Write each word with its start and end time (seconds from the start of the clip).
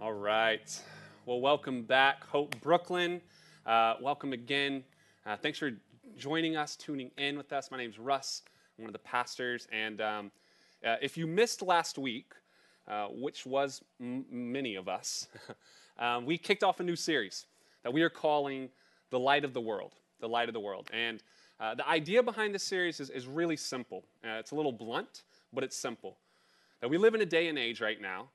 All 0.00 0.14
right. 0.14 0.80
Well, 1.26 1.42
welcome 1.42 1.82
back, 1.82 2.26
Hope 2.26 2.58
Brooklyn. 2.62 3.20
Uh, 3.66 3.96
welcome 4.00 4.32
again. 4.32 4.82
Uh, 5.26 5.36
thanks 5.36 5.58
for 5.58 5.72
joining 6.16 6.56
us, 6.56 6.74
tuning 6.74 7.10
in 7.18 7.36
with 7.36 7.52
us. 7.52 7.70
My 7.70 7.76
name's 7.76 7.98
Russ. 7.98 8.40
I'm 8.78 8.84
one 8.84 8.88
of 8.88 8.94
the 8.94 9.00
pastors. 9.00 9.68
And 9.70 10.00
um, 10.00 10.32
uh, 10.82 10.96
if 11.02 11.18
you 11.18 11.26
missed 11.26 11.60
last 11.60 11.98
week, 11.98 12.32
uh, 12.88 13.08
which 13.10 13.44
was 13.44 13.82
m- 14.00 14.24
many 14.30 14.74
of 14.74 14.88
us, 14.88 15.28
um, 15.98 16.24
we 16.24 16.38
kicked 16.38 16.64
off 16.64 16.80
a 16.80 16.82
new 16.82 16.96
series 16.96 17.44
that 17.82 17.92
we 17.92 18.00
are 18.00 18.08
calling 18.08 18.70
The 19.10 19.18
Light 19.18 19.44
of 19.44 19.52
the 19.52 19.60
World. 19.60 19.96
The 20.20 20.28
Light 20.30 20.48
of 20.48 20.54
the 20.54 20.60
World. 20.60 20.88
And 20.94 21.22
uh, 21.60 21.74
the 21.74 21.86
idea 21.86 22.22
behind 22.22 22.54
this 22.54 22.64
series 22.64 23.00
is, 23.00 23.10
is 23.10 23.26
really 23.26 23.56
simple. 23.56 24.06
Uh, 24.24 24.38
it's 24.38 24.52
a 24.52 24.54
little 24.54 24.72
blunt, 24.72 25.24
but 25.52 25.62
it's 25.62 25.76
simple. 25.76 26.16
That 26.80 26.88
we 26.88 26.96
live 26.96 27.14
in 27.14 27.20
a 27.20 27.26
day 27.26 27.48
and 27.48 27.58
age 27.58 27.82
right 27.82 28.00
now 28.00 28.30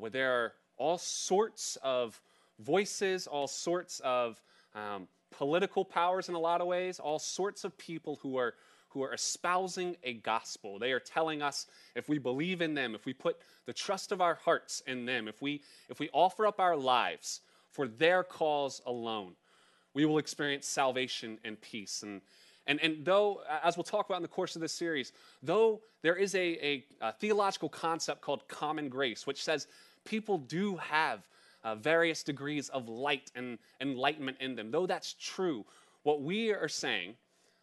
where 0.00 0.10
there 0.10 0.32
are 0.32 0.52
all 0.78 0.98
sorts 0.98 1.76
of 1.82 2.20
voices, 2.58 3.26
all 3.26 3.46
sorts 3.46 4.00
of 4.00 4.40
um, 4.74 5.08
political 5.30 5.84
powers 5.84 6.28
in 6.28 6.34
a 6.34 6.38
lot 6.38 6.60
of 6.60 6.66
ways, 6.66 6.98
all 6.98 7.18
sorts 7.18 7.64
of 7.64 7.76
people 7.76 8.18
who 8.22 8.36
are 8.36 8.54
who 8.90 9.02
are 9.02 9.12
espousing 9.12 9.96
a 10.02 10.14
gospel. 10.14 10.78
They 10.78 10.92
are 10.92 11.00
telling 11.00 11.42
us 11.42 11.66
if 11.94 12.08
we 12.08 12.16
believe 12.16 12.62
in 12.62 12.72
them, 12.72 12.94
if 12.94 13.04
we 13.04 13.12
put 13.12 13.36
the 13.66 13.72
trust 13.74 14.12
of 14.12 14.22
our 14.22 14.36
hearts 14.36 14.82
in 14.86 15.04
them, 15.04 15.28
if 15.28 15.42
we 15.42 15.60
if 15.88 16.00
we 16.00 16.08
offer 16.12 16.46
up 16.46 16.58
our 16.58 16.76
lives 16.76 17.42
for 17.70 17.86
their 17.86 18.22
cause 18.22 18.80
alone, 18.86 19.32
we 19.92 20.06
will 20.06 20.18
experience 20.18 20.66
salvation 20.66 21.38
and 21.44 21.60
peace. 21.60 22.02
And 22.02 22.22
and, 22.66 22.78
and 22.82 23.02
though, 23.02 23.40
as 23.64 23.76
we'll 23.76 23.84
talk 23.84 24.06
about 24.08 24.16
in 24.16 24.22
the 24.22 24.28
course 24.28 24.54
of 24.54 24.60
this 24.60 24.72
series, 24.72 25.12
though 25.42 25.80
there 26.02 26.16
is 26.16 26.34
a, 26.34 26.66
a, 26.66 26.84
a 27.00 27.12
theological 27.12 27.70
concept 27.70 28.20
called 28.20 28.46
common 28.46 28.90
grace, 28.90 29.26
which 29.26 29.42
says 29.42 29.66
people 30.08 30.38
do 30.38 30.76
have 30.76 31.26
uh, 31.64 31.74
various 31.74 32.22
degrees 32.22 32.68
of 32.70 32.88
light 32.88 33.30
and 33.34 33.58
enlightenment 33.80 34.38
in 34.40 34.56
them. 34.56 34.70
Though 34.70 34.86
that's 34.86 35.14
true, 35.14 35.66
what 36.02 36.22
we 36.22 36.50
are 36.52 36.68
saying, 36.68 37.14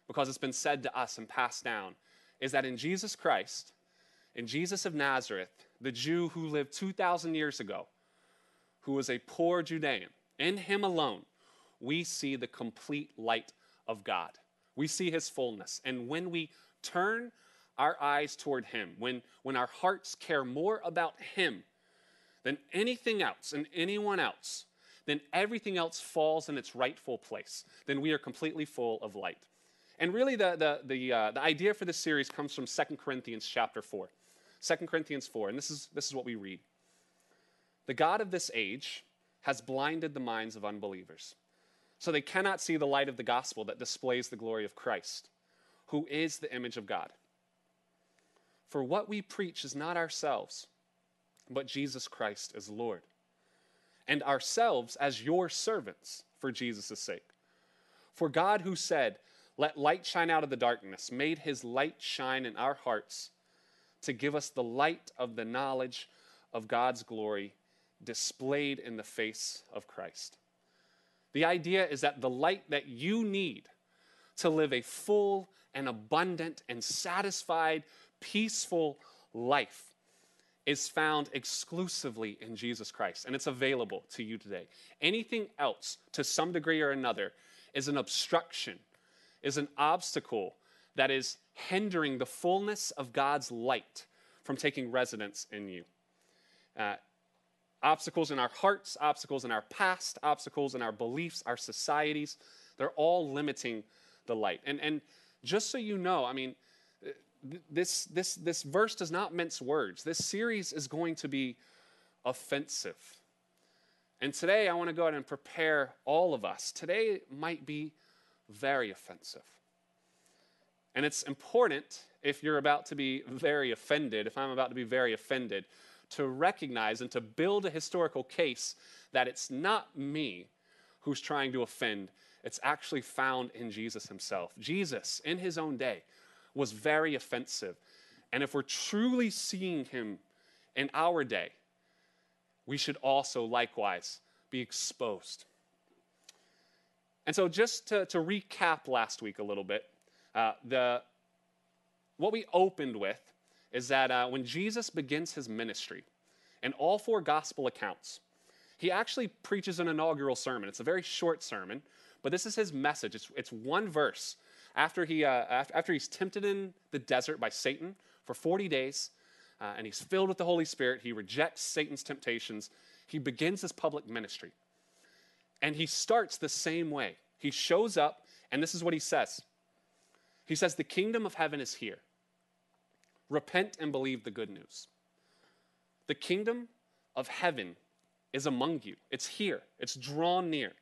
because 0.06 0.28
it's 0.28 0.38
been 0.38 0.52
said 0.52 0.82
to 0.84 0.98
us 0.98 1.18
and 1.18 1.28
passed 1.28 1.64
down, 1.64 1.94
is 2.40 2.52
that 2.52 2.64
in 2.64 2.76
Jesus 2.76 3.16
Christ, 3.16 3.72
in 4.34 4.46
Jesus 4.46 4.84
of 4.84 4.94
Nazareth, 4.94 5.48
the 5.80 5.90
Jew 5.90 6.28
who 6.28 6.46
lived 6.46 6.72
2,000 6.72 7.34
years 7.34 7.58
ago, 7.60 7.86
who 8.80 8.92
was 8.92 9.10
a 9.10 9.18
poor 9.18 9.62
Judean, 9.62 10.08
in 10.38 10.56
him 10.56 10.84
alone, 10.84 11.22
we 11.80 12.04
see 12.04 12.36
the 12.36 12.46
complete 12.46 13.10
light 13.16 13.52
of 13.88 14.04
God. 14.04 14.30
We 14.76 14.86
see 14.86 15.10
his 15.10 15.28
fullness. 15.28 15.80
And 15.84 16.06
when 16.06 16.30
we 16.30 16.50
turn 16.82 17.32
our 17.78 17.96
eyes 18.00 18.36
toward 18.36 18.66
him, 18.66 18.90
when, 18.98 19.22
when 19.42 19.56
our 19.56 19.66
hearts 19.66 20.14
care 20.14 20.44
more 20.44 20.80
about 20.84 21.14
him 21.34 21.64
than 22.46 22.58
anything 22.72 23.22
else 23.22 23.52
and 23.52 23.66
anyone 23.74 24.20
else, 24.20 24.66
then 25.04 25.20
everything 25.32 25.76
else 25.76 25.98
falls 25.98 26.48
in 26.48 26.56
its 26.56 26.76
rightful 26.76 27.18
place. 27.18 27.64
Then 27.86 28.00
we 28.00 28.12
are 28.12 28.18
completely 28.18 28.64
full 28.64 29.00
of 29.02 29.16
light. 29.16 29.48
And 29.98 30.14
really, 30.14 30.36
the, 30.36 30.54
the, 30.56 30.80
the, 30.84 31.12
uh, 31.12 31.30
the 31.32 31.42
idea 31.42 31.74
for 31.74 31.86
this 31.86 31.96
series 31.96 32.28
comes 32.28 32.54
from 32.54 32.66
2 32.66 32.96
Corinthians 32.98 33.44
chapter 33.44 33.82
4. 33.82 34.08
2 34.62 34.86
Corinthians 34.86 35.26
4, 35.26 35.48
and 35.48 35.58
this 35.58 35.72
is, 35.72 35.88
this 35.92 36.06
is 36.06 36.14
what 36.14 36.24
we 36.24 36.36
read. 36.36 36.60
The 37.86 37.94
God 37.94 38.20
of 38.20 38.30
this 38.30 38.48
age 38.54 39.04
has 39.40 39.60
blinded 39.60 40.14
the 40.14 40.20
minds 40.20 40.54
of 40.54 40.64
unbelievers, 40.64 41.34
so 41.98 42.12
they 42.12 42.20
cannot 42.20 42.60
see 42.60 42.76
the 42.76 42.86
light 42.86 43.08
of 43.08 43.16
the 43.16 43.24
gospel 43.24 43.64
that 43.64 43.80
displays 43.80 44.28
the 44.28 44.36
glory 44.36 44.64
of 44.64 44.76
Christ, 44.76 45.30
who 45.86 46.06
is 46.08 46.38
the 46.38 46.54
image 46.54 46.76
of 46.76 46.86
God. 46.86 47.08
For 48.68 48.84
what 48.84 49.08
we 49.08 49.20
preach 49.20 49.64
is 49.64 49.74
not 49.74 49.96
ourselves 49.96 50.68
but 51.50 51.66
Jesus 51.66 52.08
Christ 52.08 52.52
is 52.54 52.68
Lord. 52.68 53.02
And 54.08 54.22
ourselves 54.22 54.96
as 54.96 55.22
your 55.22 55.48
servants 55.48 56.22
for 56.38 56.52
Jesus' 56.52 57.00
sake. 57.00 57.28
For 58.14 58.28
God, 58.28 58.62
who 58.62 58.76
said, 58.76 59.18
Let 59.58 59.76
light 59.76 60.06
shine 60.06 60.30
out 60.30 60.44
of 60.44 60.50
the 60.50 60.56
darkness, 60.56 61.10
made 61.10 61.40
his 61.40 61.64
light 61.64 61.96
shine 61.98 62.46
in 62.46 62.56
our 62.56 62.74
hearts 62.74 63.30
to 64.02 64.12
give 64.12 64.34
us 64.34 64.50
the 64.50 64.62
light 64.62 65.10
of 65.18 65.36
the 65.36 65.44
knowledge 65.44 66.08
of 66.52 66.68
God's 66.68 67.02
glory 67.02 67.54
displayed 68.02 68.78
in 68.78 68.96
the 68.96 69.02
face 69.02 69.62
of 69.72 69.86
Christ. 69.86 70.38
The 71.32 71.44
idea 71.44 71.86
is 71.86 72.02
that 72.02 72.20
the 72.20 72.30
light 72.30 72.62
that 72.70 72.86
you 72.86 73.24
need 73.24 73.68
to 74.38 74.48
live 74.48 74.72
a 74.72 74.80
full 74.82 75.48
and 75.74 75.88
abundant 75.88 76.62
and 76.68 76.82
satisfied, 76.82 77.82
peaceful 78.20 78.98
life 79.34 79.95
is 80.66 80.88
found 80.88 81.30
exclusively 81.32 82.36
in 82.40 82.56
Jesus 82.56 82.90
Christ, 82.90 83.24
and 83.24 83.34
it's 83.34 83.46
available 83.46 84.04
to 84.14 84.22
you 84.22 84.36
today. 84.36 84.66
Anything 85.00 85.46
else, 85.58 85.98
to 86.12 86.24
some 86.24 86.52
degree 86.52 86.82
or 86.82 86.90
another, 86.90 87.32
is 87.72 87.88
an 87.88 87.96
obstruction, 87.96 88.78
is 89.42 89.56
an 89.56 89.68
obstacle 89.78 90.56
that 90.96 91.10
is 91.10 91.38
hindering 91.52 92.18
the 92.18 92.26
fullness 92.26 92.90
of 92.92 93.12
God's 93.12 93.52
light 93.52 94.06
from 94.42 94.56
taking 94.56 94.90
residence 94.90 95.46
in 95.52 95.68
you. 95.68 95.84
Uh, 96.76 96.96
obstacles 97.82 98.30
in 98.30 98.38
our 98.38 98.50
hearts, 98.60 98.96
obstacles 99.00 99.44
in 99.44 99.52
our 99.52 99.62
past, 99.70 100.18
obstacles 100.22 100.74
in 100.74 100.82
our 100.82 100.92
beliefs, 100.92 101.42
our 101.46 101.56
societies, 101.56 102.38
they're 102.76 102.90
all 102.90 103.32
limiting 103.32 103.84
the 104.26 104.34
light. 104.34 104.60
And, 104.66 104.80
and 104.80 105.00
just 105.44 105.70
so 105.70 105.78
you 105.78 105.96
know, 105.96 106.24
I 106.24 106.32
mean, 106.32 106.54
this, 107.70 108.04
this, 108.04 108.34
this 108.34 108.62
verse 108.62 108.94
does 108.94 109.10
not 109.10 109.34
mince 109.34 109.60
words. 109.60 110.02
This 110.02 110.18
series 110.18 110.72
is 110.72 110.88
going 110.88 111.14
to 111.16 111.28
be 111.28 111.56
offensive. 112.24 112.96
And 114.20 114.32
today 114.32 114.68
I 114.68 114.74
want 114.74 114.88
to 114.88 114.94
go 114.94 115.02
ahead 115.02 115.14
and 115.14 115.26
prepare 115.26 115.94
all 116.04 116.34
of 116.34 116.44
us. 116.44 116.72
Today 116.72 117.20
might 117.30 117.66
be 117.66 117.92
very 118.48 118.90
offensive. 118.90 119.42
And 120.94 121.04
it's 121.04 121.22
important 121.24 122.04
if 122.22 122.42
you're 122.42 122.58
about 122.58 122.86
to 122.86 122.94
be 122.94 123.22
very 123.28 123.72
offended, 123.72 124.26
if 124.26 124.38
I'm 124.38 124.50
about 124.50 124.70
to 124.70 124.74
be 124.74 124.84
very 124.84 125.12
offended, 125.12 125.66
to 126.10 126.26
recognize 126.26 127.00
and 127.00 127.10
to 127.10 127.20
build 127.20 127.66
a 127.66 127.70
historical 127.70 128.24
case 128.24 128.76
that 129.12 129.28
it's 129.28 129.50
not 129.50 129.96
me 129.96 130.46
who's 131.00 131.20
trying 131.20 131.52
to 131.52 131.62
offend. 131.62 132.08
It's 132.44 132.60
actually 132.62 133.02
found 133.02 133.50
in 133.54 133.70
Jesus 133.70 134.06
himself. 134.06 134.52
Jesus, 134.58 135.20
in 135.24 135.38
his 135.38 135.58
own 135.58 135.76
day, 135.76 136.02
was 136.56 136.72
very 136.72 137.14
offensive. 137.14 137.76
And 138.32 138.42
if 138.42 138.54
we're 138.54 138.62
truly 138.62 139.30
seeing 139.30 139.84
him 139.84 140.18
in 140.74 140.90
our 140.94 141.22
day, 141.22 141.50
we 142.66 142.76
should 142.76 142.96
also 142.96 143.44
likewise 143.44 144.20
be 144.50 144.60
exposed. 144.60 145.44
And 147.26 147.34
so, 147.34 147.48
just 147.48 147.88
to, 147.88 148.06
to 148.06 148.18
recap 148.18 148.88
last 148.88 149.22
week 149.22 149.38
a 149.38 149.42
little 149.42 149.64
bit, 149.64 149.84
uh, 150.34 150.52
the, 150.64 151.02
what 152.18 152.32
we 152.32 152.44
opened 152.52 152.96
with 152.96 153.20
is 153.72 153.88
that 153.88 154.10
uh, 154.10 154.26
when 154.28 154.44
Jesus 154.44 154.90
begins 154.90 155.32
his 155.32 155.48
ministry, 155.48 156.04
in 156.62 156.72
all 156.74 156.98
four 156.98 157.20
gospel 157.20 157.66
accounts, 157.66 158.20
he 158.78 158.90
actually 158.90 159.28
preaches 159.28 159.80
an 159.80 159.88
inaugural 159.88 160.36
sermon. 160.36 160.68
It's 160.68 160.80
a 160.80 160.84
very 160.84 161.02
short 161.02 161.42
sermon, 161.42 161.82
but 162.22 162.32
this 162.32 162.46
is 162.46 162.54
his 162.54 162.72
message. 162.72 163.14
It's, 163.14 163.30
it's 163.36 163.52
one 163.52 163.88
verse 163.88 164.36
after, 164.76 165.04
he, 165.04 165.24
uh, 165.24 165.44
after 165.50 165.92
he's 165.92 166.06
tempted 166.06 166.44
in 166.44 166.74
the 166.90 166.98
desert 166.98 167.40
by 167.40 167.48
Satan 167.48 167.96
for 168.24 168.34
40 168.34 168.68
days, 168.68 169.10
uh, 169.60 169.72
and 169.76 169.86
he's 169.86 170.00
filled 170.00 170.28
with 170.28 170.38
the 170.38 170.44
Holy 170.44 170.66
Spirit, 170.66 171.00
he 171.02 171.12
rejects 171.12 171.62
Satan's 171.62 172.02
temptations. 172.02 172.70
He 173.06 173.18
begins 173.18 173.62
his 173.62 173.72
public 173.72 174.06
ministry. 174.06 174.52
And 175.62 175.74
he 175.74 175.86
starts 175.86 176.36
the 176.36 176.48
same 176.48 176.90
way. 176.90 177.16
He 177.38 177.50
shows 177.50 177.96
up, 177.96 178.22
and 178.52 178.62
this 178.62 178.74
is 178.74 178.84
what 178.84 178.92
he 178.92 179.00
says 179.00 179.40
He 180.44 180.54
says, 180.54 180.74
The 180.74 180.84
kingdom 180.84 181.24
of 181.24 181.34
heaven 181.34 181.60
is 181.60 181.74
here. 181.74 181.98
Repent 183.30 183.78
and 183.80 183.90
believe 183.90 184.24
the 184.24 184.30
good 184.30 184.50
news. 184.50 184.88
The 186.06 186.14
kingdom 186.14 186.68
of 187.16 187.28
heaven 187.28 187.76
is 188.32 188.46
among 188.46 188.82
you, 188.84 188.96
it's 189.10 189.26
here, 189.26 189.62
it's 189.78 189.94
drawn 189.94 190.50
near. 190.50 190.72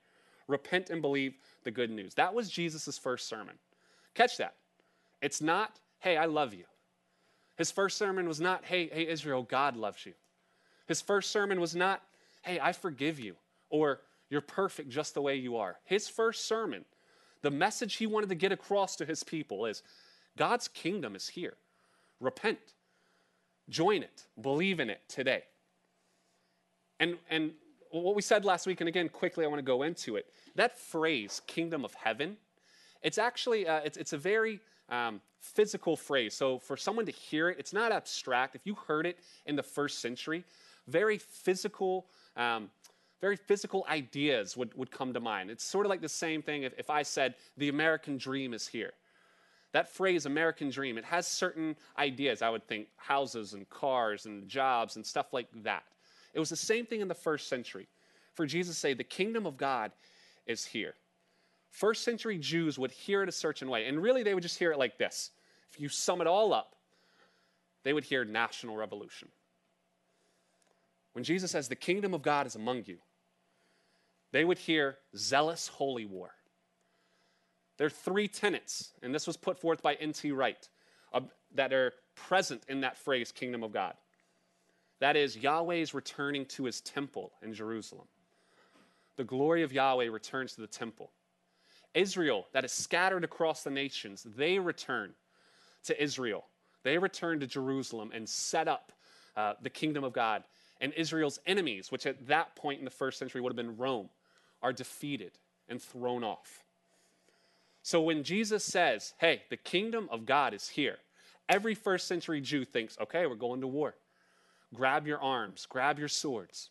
Repent 0.47 0.91
and 0.91 1.01
believe 1.01 1.37
the 1.63 1.71
good 1.71 1.91
news. 1.91 2.15
That 2.15 2.35
was 2.35 2.51
Jesus' 2.51 2.99
first 2.99 3.29
sermon. 3.29 3.55
Catch 4.15 4.39
that. 4.39 4.55
It's 5.21 5.41
not, 5.41 5.79
hey, 5.99 6.17
I 6.17 6.27
love 6.27 6.55
you. 6.55 6.65
His 7.57 7.71
first 7.71 7.99
sermon 7.99 8.27
was 8.27 8.41
not, 8.41 8.65
hey, 8.65 8.89
hey, 8.89 9.07
Israel, 9.09 9.43
God 9.43 9.77
loves 9.77 10.05
you. 10.05 10.13
His 10.87 11.01
first 11.01 11.31
sermon 11.31 11.61
was 11.61 11.75
not, 11.75 12.03
hey, 12.43 12.59
I 12.61 12.73
forgive 12.73 13.19
you, 13.19 13.37
or 13.71 14.01
you're 14.29 14.41
perfect 14.41 14.89
just 14.89 15.15
the 15.15 15.23
way 15.23 15.37
you 15.37 15.57
are. 15.57 15.77
His 15.85 16.09
first 16.09 16.47
sermon, 16.47 16.85
the 17.43 17.51
message 17.51 17.95
he 17.95 18.07
wanted 18.07 18.29
to 18.29 18.35
get 18.35 18.53
across 18.53 18.97
to 18.97 19.05
his 19.05 19.23
people 19.23 19.67
is 19.67 19.83
God's 20.37 20.69
kingdom 20.69 21.15
is 21.15 21.29
here. 21.29 21.55
Repent, 22.21 22.59
join 23.69 24.03
it, 24.03 24.27
believe 24.41 24.81
in 24.81 24.91
it 24.91 25.01
today. 25.09 25.45
And, 27.01 27.17
and 27.31 27.53
what 27.91 28.15
we 28.15 28.23
said 28.23 28.45
last 28.45 28.67
week, 28.67 28.81
and 28.81 28.89
again, 28.89 29.09
quickly, 29.09 29.45
I 29.45 29.49
want 29.49 29.59
to 29.59 29.65
go 29.65 29.83
into 29.83 30.17
it. 30.17 30.27
That 30.55 30.79
phrase, 30.79 31.41
kingdom 31.47 31.85
of 31.85 31.95
heaven, 31.95 32.37
it's 33.05 33.19
actually, 33.19 33.69
uh, 33.69 33.83
it's, 33.85 33.97
it's 33.97 34.15
a 34.15 34.19
very 34.19 34.59
um, 34.89 35.21
physical 35.39 35.97
phrase. 35.97 36.35
So 36.35 36.59
for 36.59 36.77
someone 36.77 37.07
to 37.07 37.13
hear 37.13 37.51
it, 37.51 37.59
it's 37.61 37.73
not 37.73 37.93
abstract. 37.93 38.57
If 38.57 38.67
you 38.67 38.75
heard 38.75 39.07
it 39.07 39.19
in 39.47 39.55
the 39.55 39.63
first 39.63 40.01
century, 40.01 40.43
very 40.89 41.19
physical, 41.19 42.07
um, 42.37 42.71
very 43.21 43.37
physical 43.37 43.87
ideas 43.89 44.57
would, 44.57 44.75
would 44.75 44.91
come 44.91 45.13
to 45.13 45.21
mind. 45.21 45.51
It's 45.51 45.63
sort 45.63 45.87
of 45.87 45.91
like 45.91 46.01
the 46.01 46.09
same 46.09 46.43
thing 46.43 46.65
if, 46.65 46.73
if 46.79 46.91
I 46.91 47.03
said, 47.03 47.35
the 47.59 47.69
American 47.69 48.17
dream 48.17 48.55
is 48.55 48.67
here. 48.67 48.93
That 49.73 49.89
phrase, 49.89 50.25
American 50.25 50.71
dream, 50.71 50.99
it 50.99 51.05
has 51.05 51.27
certain 51.27 51.77
ideas, 51.99 52.43
I 52.43 52.49
would 52.49 52.67
think, 52.67 52.89
houses 52.97 53.53
and 53.55 53.69
cars 53.69 54.25
and 54.25 54.49
jobs 54.49 54.97
and 54.97 55.05
stuff 55.05 55.33
like 55.33 55.49
that. 55.63 55.83
It 56.33 56.41
was 56.41 56.49
the 56.49 56.57
same 56.57 56.87
thing 56.87 57.01
in 57.01 57.09
the 57.09 57.15
first 57.15 57.49
century. 57.49 57.87
For 58.35 58.47
Jesus 58.47 58.77
to 58.77 58.81
say, 58.81 58.95
the 58.95 59.05
kingdom 59.05 59.47
of 59.47 59.57
God 59.57 59.93
is 60.47 60.65
here. 60.65 60.95
First 61.75 62.05
century 62.05 62.39
Jews 62.39 62.79
would 62.79 62.93
hear 62.93 63.25
it 63.25 63.29
a 63.29 63.33
certain 63.33 63.69
way, 63.69 63.87
and 63.87 64.01
really 64.01 64.23
they 64.23 64.33
would 64.33 64.45
just 64.45 64.61
hear 64.61 64.71
it 64.71 64.79
like 64.79 64.97
this. 64.97 65.33
If 65.73 65.81
you 65.81 65.89
sum 65.89 66.21
it 66.21 66.29
all 66.29 66.55
up, 66.55 66.77
they 67.83 67.93
would 67.93 68.05
hear 68.05 68.25
national 68.25 68.77
revolution. 68.77 69.27
When 71.15 71.25
Jesus 71.25 71.51
says, 71.51 71.67
the 71.67 71.75
kingdom 71.75 72.15
of 72.15 72.23
God 72.23 72.47
is 72.47 72.55
among 72.55 72.85
you, 72.87 72.99
they 74.31 74.45
would 74.45 74.59
hear 74.59 74.99
zealous 75.17 75.67
holy 75.67 76.05
war. 76.05 76.31
There 77.77 77.89
are 77.89 77.91
three 77.91 78.29
tenets, 78.29 78.93
and 79.03 79.13
this 79.13 79.27
was 79.27 79.37
put 79.37 79.59
forth 79.59 79.83
by 79.83 79.95
N.T. 79.95 80.31
Wright, 80.31 80.69
uh, 81.13 81.23
that 81.57 81.73
are 81.73 81.93
present 82.15 82.63
in 82.69 82.83
that 82.83 82.97
phrase, 82.97 83.33
kingdom 83.33 83.65
of 83.65 83.73
God. 83.73 83.95
That 85.01 85.17
is, 85.17 85.37
Yahweh 85.37 85.75
is 85.75 85.93
returning 85.93 86.47
to 86.47 86.67
his 86.67 86.81
temple 86.83 87.33
in 87.43 87.53
Jerusalem. 87.53 88.07
The 89.17 89.25
glory 89.25 89.65
of 89.65 89.73
Yahweh 89.73 90.07
returns 90.07 90.55
to 90.55 90.61
the 90.61 90.69
temple. 90.69 91.11
Israel, 91.95 92.47
that 92.53 92.65
is 92.65 92.73
scattered 92.73 93.25
across 93.25 93.63
the 93.63 93.71
nations, 93.71 94.27
they 94.37 94.59
return 94.59 95.13
to 95.85 96.03
Israel. 96.03 96.45
They 96.83 96.99
return 96.99 97.41
to 97.41 97.47
Jerusalem 97.47 98.11
and 98.13 98.29
set 98.29 98.69
up 98.69 98.93
uh, 99.37 99.55
the 99.63 99.71
kingdom 99.71 100.05
of 100.05 100.13
God. 100.13 100.45
And 100.81 100.93
Israel's 100.95 101.39
enemies, 101.47 101.91
which 101.91 102.07
at 102.07 102.27
that 102.27 102.55
point 102.57 102.79
in 102.79 102.85
the 102.85 102.91
first 102.91 103.19
century 103.19 103.41
would 103.41 103.51
have 103.51 103.57
been 103.57 103.77
Rome, 103.77 104.09
are 104.63 104.73
defeated 104.73 105.33
and 105.69 105.81
thrown 105.81 106.25
off. 106.25 106.63
So 107.83 108.01
when 108.01 108.23
Jesus 108.23 108.65
says, 108.65 109.15
hey, 109.19 109.43
the 109.51 109.57
kingdom 109.57 110.09
of 110.11 110.27
God 110.27 110.55
is 110.55 110.69
here, 110.69 110.97
every 111.49 111.75
first 111.75 112.09
century 112.09 112.41
Jew 112.41 112.65
thinks, 112.65 112.99
okay, 113.01 113.27
we're 113.27 113.35
going 113.35 113.61
to 113.61 113.67
war. 113.67 113.95
Grab 114.75 115.07
your 115.07 115.21
arms, 115.21 115.67
grab 115.69 115.99
your 115.99 116.09
swords. 116.09 116.71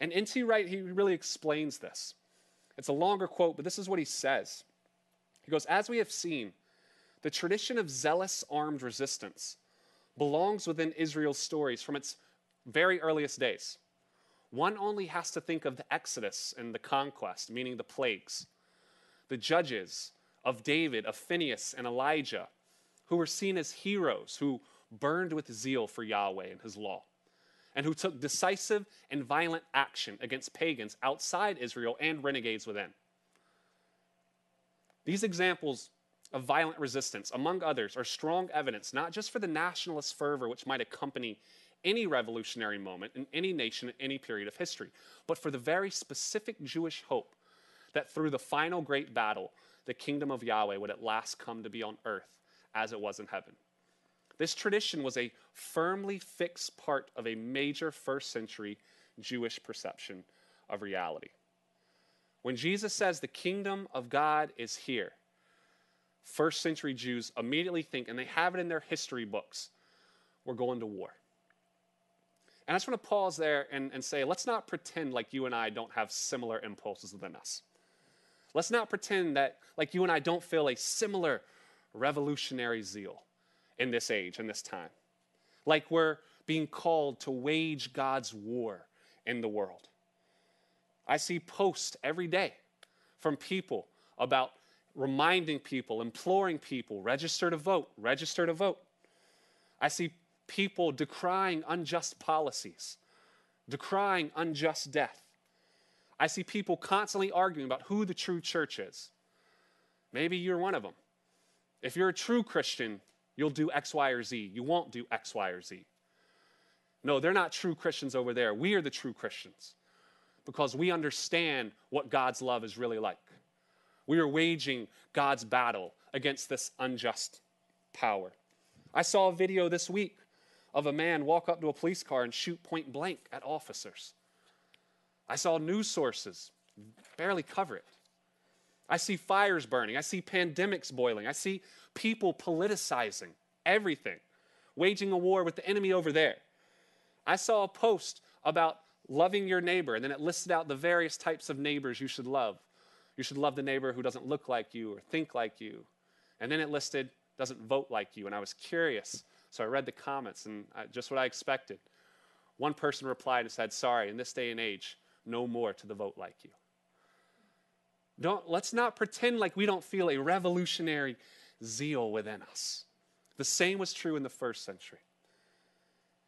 And 0.00 0.12
N.T. 0.12 0.42
Wright, 0.42 0.68
he 0.68 0.80
really 0.80 1.14
explains 1.14 1.78
this. 1.78 2.14
It's 2.82 2.88
a 2.88 2.92
longer 2.92 3.28
quote, 3.28 3.54
but 3.54 3.64
this 3.64 3.78
is 3.78 3.88
what 3.88 4.00
he 4.00 4.04
says. 4.04 4.64
He 5.44 5.52
goes, 5.52 5.66
As 5.66 5.88
we 5.88 5.98
have 5.98 6.10
seen, 6.10 6.52
the 7.22 7.30
tradition 7.30 7.78
of 7.78 7.88
zealous 7.88 8.42
armed 8.50 8.82
resistance 8.82 9.56
belongs 10.18 10.66
within 10.66 10.90
Israel's 10.96 11.38
stories 11.38 11.80
from 11.80 11.94
its 11.94 12.16
very 12.66 13.00
earliest 13.00 13.38
days. 13.38 13.78
One 14.50 14.76
only 14.78 15.06
has 15.06 15.30
to 15.30 15.40
think 15.40 15.64
of 15.64 15.76
the 15.76 15.84
Exodus 15.94 16.54
and 16.58 16.74
the 16.74 16.80
conquest, 16.80 17.52
meaning 17.52 17.76
the 17.76 17.84
plagues, 17.84 18.48
the 19.28 19.36
judges, 19.36 20.10
of 20.42 20.64
David, 20.64 21.06
of 21.06 21.14
Phineas, 21.14 21.76
and 21.78 21.86
Elijah, 21.86 22.48
who 23.06 23.16
were 23.16 23.26
seen 23.26 23.56
as 23.56 23.70
heroes 23.70 24.38
who 24.40 24.60
burned 24.90 25.32
with 25.32 25.52
zeal 25.52 25.86
for 25.86 26.02
Yahweh 26.02 26.48
and 26.50 26.60
his 26.62 26.76
law, 26.76 27.04
and 27.74 27.86
who 27.86 27.94
took 27.94 28.20
decisive 28.20 28.86
and 29.10 29.24
violent 29.24 29.64
action 29.74 30.18
against 30.20 30.52
pagans 30.52 30.96
outside 31.02 31.58
Israel 31.58 31.96
and 32.00 32.22
renegades 32.22 32.66
within. 32.66 32.90
These 35.04 35.22
examples 35.22 35.90
of 36.32 36.44
violent 36.44 36.78
resistance, 36.78 37.30
among 37.34 37.62
others, 37.62 37.96
are 37.96 38.04
strong 38.04 38.48
evidence 38.52 38.92
not 38.92 39.12
just 39.12 39.30
for 39.30 39.38
the 39.38 39.46
nationalist 39.46 40.16
fervor 40.16 40.48
which 40.48 40.66
might 40.66 40.80
accompany 40.80 41.38
any 41.84 42.06
revolutionary 42.06 42.78
moment 42.78 43.12
in 43.14 43.26
any 43.32 43.52
nation 43.52 43.88
at 43.88 43.94
any 43.98 44.18
period 44.18 44.48
of 44.48 44.56
history, 44.56 44.90
but 45.26 45.38
for 45.38 45.50
the 45.50 45.58
very 45.58 45.90
specific 45.90 46.62
Jewish 46.62 47.02
hope 47.08 47.34
that 47.92 48.10
through 48.10 48.30
the 48.30 48.38
final 48.38 48.80
great 48.80 49.12
battle, 49.12 49.52
the 49.86 49.94
kingdom 49.94 50.30
of 50.30 50.42
Yahweh 50.42 50.76
would 50.76 50.90
at 50.90 51.02
last 51.02 51.38
come 51.38 51.62
to 51.62 51.70
be 51.70 51.82
on 51.82 51.98
earth 52.04 52.38
as 52.74 52.92
it 52.92 53.00
was 53.00 53.18
in 53.18 53.26
heaven. 53.26 53.54
This 54.38 54.54
tradition 54.54 55.02
was 55.02 55.16
a 55.16 55.32
firmly 55.52 56.18
fixed 56.18 56.76
part 56.76 57.10
of 57.16 57.26
a 57.26 57.34
major 57.34 57.90
first 57.90 58.30
century 58.30 58.78
Jewish 59.20 59.62
perception 59.62 60.24
of 60.70 60.82
reality. 60.82 61.28
When 62.42 62.56
Jesus 62.56 62.92
says 62.92 63.20
the 63.20 63.28
kingdom 63.28 63.86
of 63.94 64.08
God 64.08 64.52
is 64.56 64.74
here, 64.74 65.12
first 66.24 66.60
century 66.60 66.94
Jews 66.94 67.32
immediately 67.36 67.82
think, 67.82 68.08
and 68.08 68.18
they 68.18 68.24
have 68.24 68.54
it 68.54 68.58
in 68.58 68.68
their 68.68 68.82
history 68.88 69.24
books, 69.24 69.70
we're 70.44 70.54
going 70.54 70.80
to 70.80 70.86
war. 70.86 71.10
And 72.66 72.74
I 72.74 72.78
just 72.78 72.88
want 72.88 73.02
to 73.02 73.08
pause 73.08 73.36
there 73.36 73.66
and, 73.72 73.90
and 73.92 74.04
say, 74.04 74.24
let's 74.24 74.46
not 74.46 74.66
pretend 74.66 75.12
like 75.12 75.32
you 75.32 75.46
and 75.46 75.54
I 75.54 75.70
don't 75.70 75.92
have 75.92 76.10
similar 76.10 76.60
impulses 76.60 77.12
within 77.12 77.36
us. 77.36 77.62
Let's 78.54 78.70
not 78.70 78.88
pretend 78.88 79.36
that, 79.36 79.58
like 79.76 79.94
you 79.94 80.02
and 80.02 80.12
I, 80.12 80.18
don't 80.18 80.42
feel 80.42 80.68
a 80.68 80.76
similar 80.76 81.42
revolutionary 81.94 82.82
zeal 82.82 83.22
in 83.78 83.90
this 83.90 84.10
age, 84.10 84.38
in 84.38 84.46
this 84.46 84.62
time. 84.62 84.90
Like 85.66 85.90
we're 85.90 86.18
being 86.46 86.66
called 86.66 87.20
to 87.20 87.30
wage 87.30 87.92
God's 87.92 88.34
war 88.34 88.86
in 89.26 89.40
the 89.40 89.48
world. 89.48 89.88
I 91.06 91.16
see 91.16 91.40
posts 91.40 91.96
every 92.02 92.26
day 92.26 92.54
from 93.20 93.36
people 93.36 93.86
about 94.18 94.52
reminding 94.94 95.58
people, 95.58 96.02
imploring 96.02 96.58
people, 96.58 97.00
register 97.02 97.50
to 97.50 97.56
vote, 97.56 97.88
register 97.96 98.46
to 98.46 98.52
vote. 98.52 98.78
I 99.80 99.88
see 99.88 100.12
people 100.46 100.92
decrying 100.92 101.64
unjust 101.68 102.18
policies, 102.18 102.98
decrying 103.68 104.30
unjust 104.36 104.90
death. 104.90 105.22
I 106.20 106.26
see 106.26 106.44
people 106.44 106.76
constantly 106.76 107.30
arguing 107.32 107.66
about 107.66 107.82
who 107.82 108.04
the 108.04 108.14
true 108.14 108.40
church 108.40 108.78
is. 108.78 109.10
Maybe 110.12 110.36
you're 110.36 110.58
one 110.58 110.74
of 110.74 110.82
them. 110.82 110.92
If 111.80 111.96
you're 111.96 112.10
a 112.10 112.14
true 112.14 112.42
Christian, 112.42 113.00
you'll 113.36 113.50
do 113.50 113.70
X, 113.72 113.94
Y, 113.94 114.10
or 114.10 114.22
Z. 114.22 114.50
You 114.52 114.62
won't 114.62 114.90
do 114.90 115.04
X, 115.10 115.34
Y, 115.34 115.48
or 115.50 115.62
Z. 115.62 115.84
No, 117.04 117.18
they're 117.18 117.32
not 117.32 117.52
true 117.52 117.74
Christians 117.74 118.14
over 118.14 118.32
there. 118.32 118.54
We 118.54 118.74
are 118.74 118.82
the 118.82 118.90
true 118.90 119.12
Christians 119.12 119.74
because 120.44 120.74
we 120.74 120.90
understand 120.90 121.72
what 121.90 122.10
God's 122.10 122.42
love 122.42 122.64
is 122.64 122.78
really 122.78 122.98
like. 122.98 123.18
We 124.06 124.18
are 124.18 124.28
waging 124.28 124.88
God's 125.12 125.44
battle 125.44 125.94
against 126.14 126.48
this 126.48 126.72
unjust 126.78 127.40
power. 127.92 128.32
I 128.94 129.02
saw 129.02 129.28
a 129.28 129.32
video 129.32 129.68
this 129.68 129.88
week 129.88 130.18
of 130.74 130.86
a 130.86 130.92
man 130.92 131.24
walk 131.24 131.48
up 131.48 131.60
to 131.60 131.68
a 131.68 131.72
police 131.72 132.02
car 132.02 132.22
and 132.22 132.32
shoot 132.32 132.62
point 132.62 132.92
blank 132.92 133.20
at 133.32 133.42
officers. 133.44 134.14
I 135.28 135.36
saw 135.36 135.58
news 135.58 135.88
sources 135.88 136.50
barely 137.16 137.42
cover 137.42 137.76
it. 137.76 137.84
I 138.88 138.96
see 138.96 139.16
fires 139.16 139.66
burning. 139.66 139.96
I 139.96 140.00
see 140.00 140.20
pandemics 140.20 140.92
boiling. 140.92 141.26
I 141.26 141.32
see 141.32 141.62
people 141.94 142.34
politicizing 142.34 143.30
everything, 143.64 144.18
waging 144.76 145.12
a 145.12 145.16
war 145.16 145.44
with 145.44 145.56
the 145.56 145.66
enemy 145.66 145.92
over 145.92 146.12
there. 146.12 146.36
I 147.26 147.36
saw 147.36 147.64
a 147.64 147.68
post 147.68 148.20
about 148.44 148.78
loving 149.08 149.46
your 149.46 149.60
neighbor, 149.60 149.94
and 149.94 150.04
then 150.04 150.12
it 150.12 150.20
listed 150.20 150.52
out 150.52 150.68
the 150.68 150.74
various 150.74 151.16
types 151.16 151.48
of 151.50 151.58
neighbors 151.58 152.00
you 152.00 152.06
should 152.06 152.26
love. 152.26 152.58
You 153.16 153.24
should 153.24 153.38
love 153.38 153.56
the 153.56 153.62
neighbor 153.62 153.92
who 153.92 154.02
doesn't 154.02 154.26
look 154.26 154.48
like 154.48 154.74
you 154.74 154.94
or 154.94 155.00
think 155.00 155.34
like 155.34 155.60
you. 155.60 155.84
And 156.40 156.50
then 156.50 156.60
it 156.60 156.70
listed 156.70 157.10
doesn't 157.38 157.60
vote 157.68 157.86
like 157.90 158.16
you. 158.16 158.26
And 158.26 158.34
I 158.34 158.40
was 158.40 158.52
curious, 158.52 159.24
so 159.50 159.62
I 159.62 159.66
read 159.66 159.86
the 159.86 159.92
comments, 159.92 160.46
and 160.46 160.64
just 160.90 161.10
what 161.10 161.18
I 161.18 161.24
expected. 161.24 161.78
One 162.56 162.74
person 162.74 163.08
replied 163.08 163.40
and 163.40 163.50
said, 163.50 163.72
Sorry, 163.72 164.08
in 164.08 164.16
this 164.16 164.32
day 164.32 164.50
and 164.50 164.60
age, 164.60 164.98
no 165.26 165.46
more 165.46 165.72
to 165.72 165.86
the 165.86 165.94
vote 165.94 166.14
like 166.16 166.36
you. 166.42 166.50
Don't, 168.22 168.48
let's 168.48 168.72
not 168.72 168.96
pretend 168.96 169.38
like 169.38 169.56
we 169.56 169.66
don't 169.66 169.82
feel 169.82 170.08
a 170.08 170.16
revolutionary 170.16 171.16
zeal 171.62 172.10
within 172.10 172.40
us. 172.42 172.84
The 173.36 173.44
same 173.44 173.78
was 173.78 173.92
true 173.92 174.16
in 174.16 174.22
the 174.22 174.28
first 174.28 174.64
century. 174.64 175.00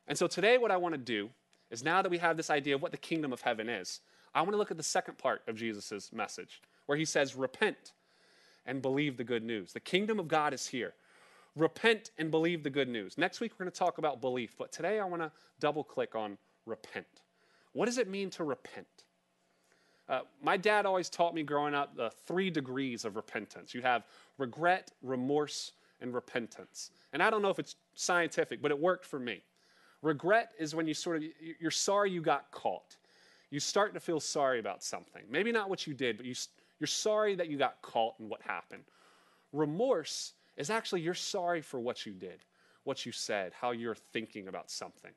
And 0.07 0.19
so 0.19 0.27
today, 0.27 0.59
what 0.59 0.71
I 0.71 0.77
want 0.77 0.95
to 0.95 0.99
do 0.99 1.31
is 1.71 1.83
now 1.85 2.03
that 2.03 2.11
we 2.11 2.19
have 2.19 2.37
this 2.37 2.51
idea 2.51 2.75
of 2.75 2.83
what 2.83 2.91
the 2.91 2.99
kingdom 2.99 3.33
of 3.33 3.41
heaven 3.41 3.69
is, 3.69 4.01
I 4.35 4.41
want 4.43 4.53
to 4.53 4.57
look 4.57 4.73
at 4.73 4.77
the 4.77 4.83
second 4.83 5.19
part 5.19 5.43
of 5.47 5.57
Jesus' 5.57 6.13
message, 6.13 6.61
where 6.87 6.99
he 6.99 7.05
says, 7.05 7.37
Repent 7.37 7.93
and 8.67 8.83
believe 8.83 9.17
the 9.17 9.25
good 9.25 9.45
news. 9.45 9.73
The 9.73 9.81
kingdom 9.81 10.19
of 10.19 10.27
God 10.27 10.53
is 10.53 10.67
here. 10.67 10.95
Repent 11.55 12.11
and 12.19 12.31
believe 12.31 12.65
the 12.65 12.71
good 12.71 12.89
news. 12.89 13.17
Next 13.17 13.41
week, 13.41 13.53
we're 13.53 13.65
going 13.65 13.73
to 13.73 13.79
talk 13.79 13.99
about 13.99 14.21
belief, 14.21 14.57
but 14.59 14.73
today 14.73 14.99
I 14.99 15.05
want 15.05 15.23
to 15.23 15.31
double 15.61 15.85
click 15.85 16.17
on 16.17 16.37
repent. 16.67 17.07
What 17.73 17.87
does 17.87 17.99
it 17.99 18.09
mean 18.09 18.31
to 18.31 18.45
repent? 18.45 19.05
Uh, 20.09 20.21
my 20.43 20.57
dad 20.57 20.85
always 20.85 21.09
taught 21.09 21.35
me 21.35 21.43
growing 21.43 21.75
up 21.75 21.97
the 21.97 22.11
three 22.27 22.51
degrees 22.51 23.05
of 23.05 23.17
repentance. 23.17 23.75
You 23.75 23.83
have 23.83 24.05
regret, 24.39 24.91
remorse, 25.03 25.73
and 26.01 26.13
repentance. 26.13 26.91
And 27.13 27.23
I 27.23 27.31
don't 27.31 27.41
know 27.43 27.51
if 27.51 27.59
it's 27.59 27.77
scientific, 27.95 28.61
but 28.61 28.71
it 28.71 28.79
worked 28.79 29.07
for 29.07 29.19
me. 29.19 29.43
Regret 30.03 30.53
is 30.59 30.75
when 30.75 30.87
you 30.87 30.93
sort 30.93 31.17
of 31.17 31.23
you're 31.59 31.71
sorry 31.71 32.11
you 32.11 32.21
got 32.21 32.51
caught. 32.51 32.97
You 33.51 33.61
start 33.61 33.95
to 33.95 34.01
feel 34.01 34.21
sorry 34.21 34.59
about 34.59 34.83
something. 34.83 35.23
Maybe 35.31 35.53
not 35.53 35.71
what 35.71 35.87
you 35.87 35.95
did, 35.95 36.17
but 36.19 36.27
you, 36.27 36.35
you're 36.79 36.87
sorry 36.87 37.35
that 37.37 37.49
you 37.49 37.57
got 37.57 37.81
caught 37.81 38.19
and 38.19 38.29
what 38.29 38.43
happened. 38.43 38.83
Remorse 39.53 40.35
is 40.57 40.71
actually 40.71 41.01
you're 41.01 41.15
sorry 41.15 41.63
for 41.63 41.81
what 41.81 42.05
you 42.05 42.13
did, 42.13 42.41
what 42.83 43.07
you 43.07 43.13
said, 43.13 43.53
how 43.59 43.71
you're 43.71 43.95
thinking 43.95 44.49
about 44.49 44.71
something. 44.71 45.13